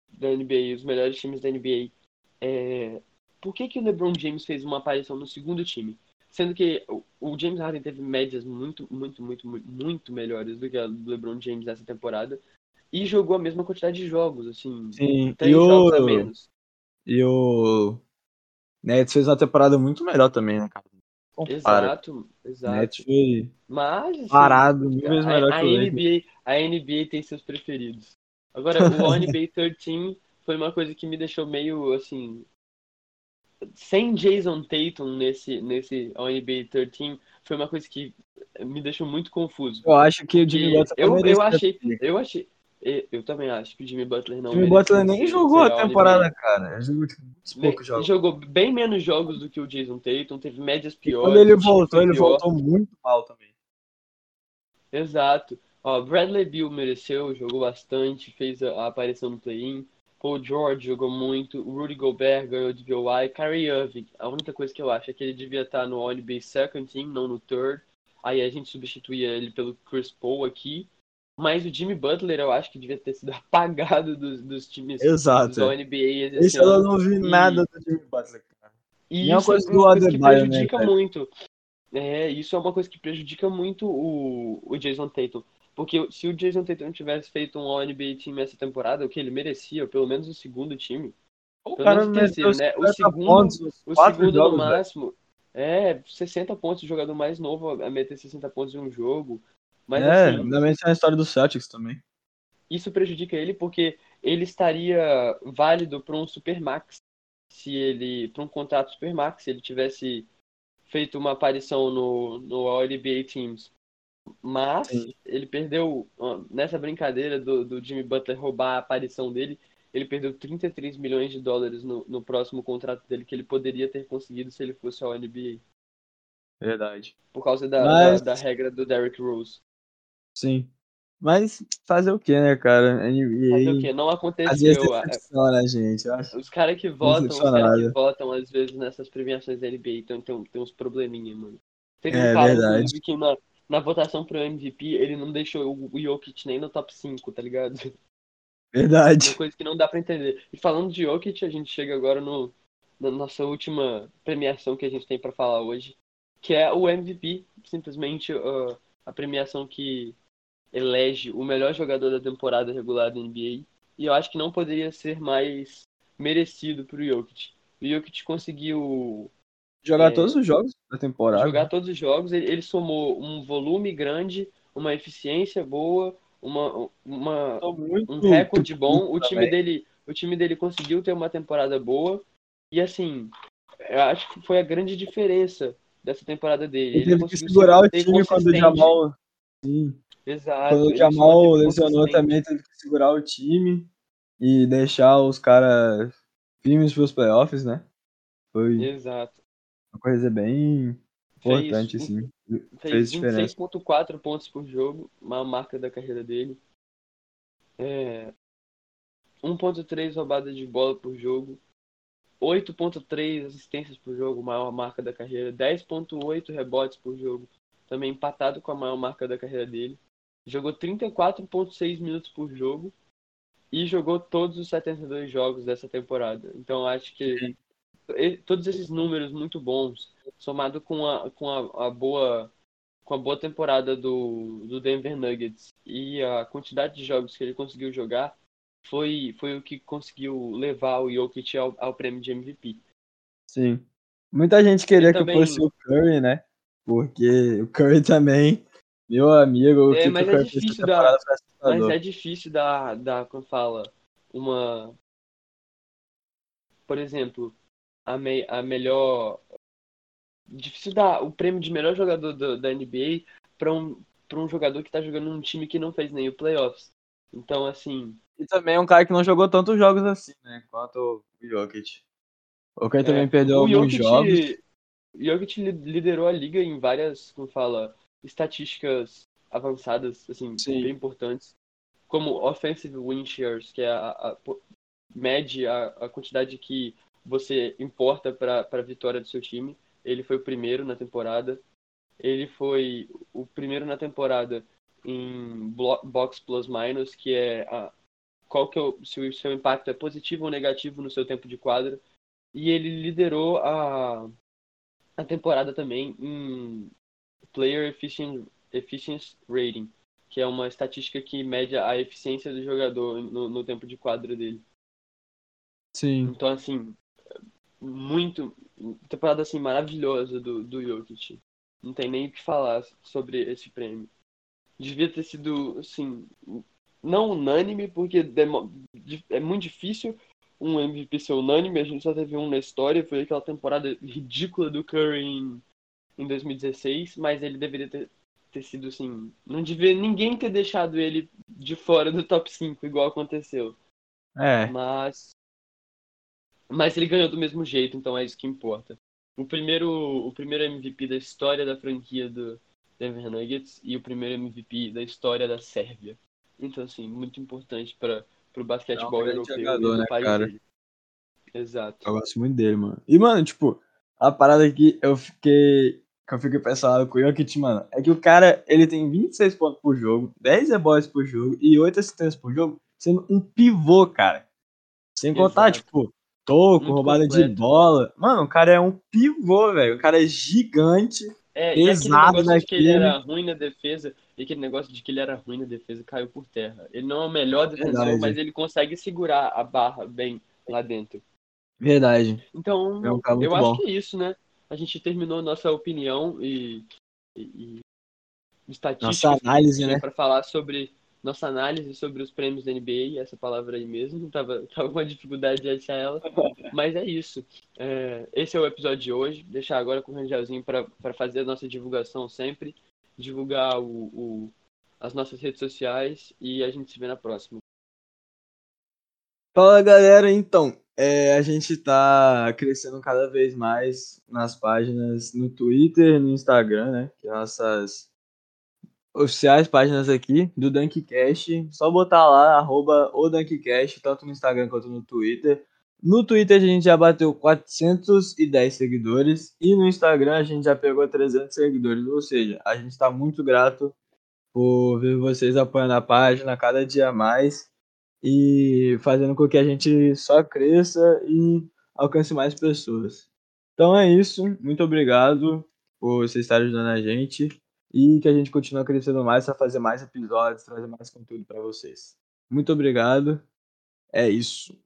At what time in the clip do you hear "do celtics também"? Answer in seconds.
101.17-102.01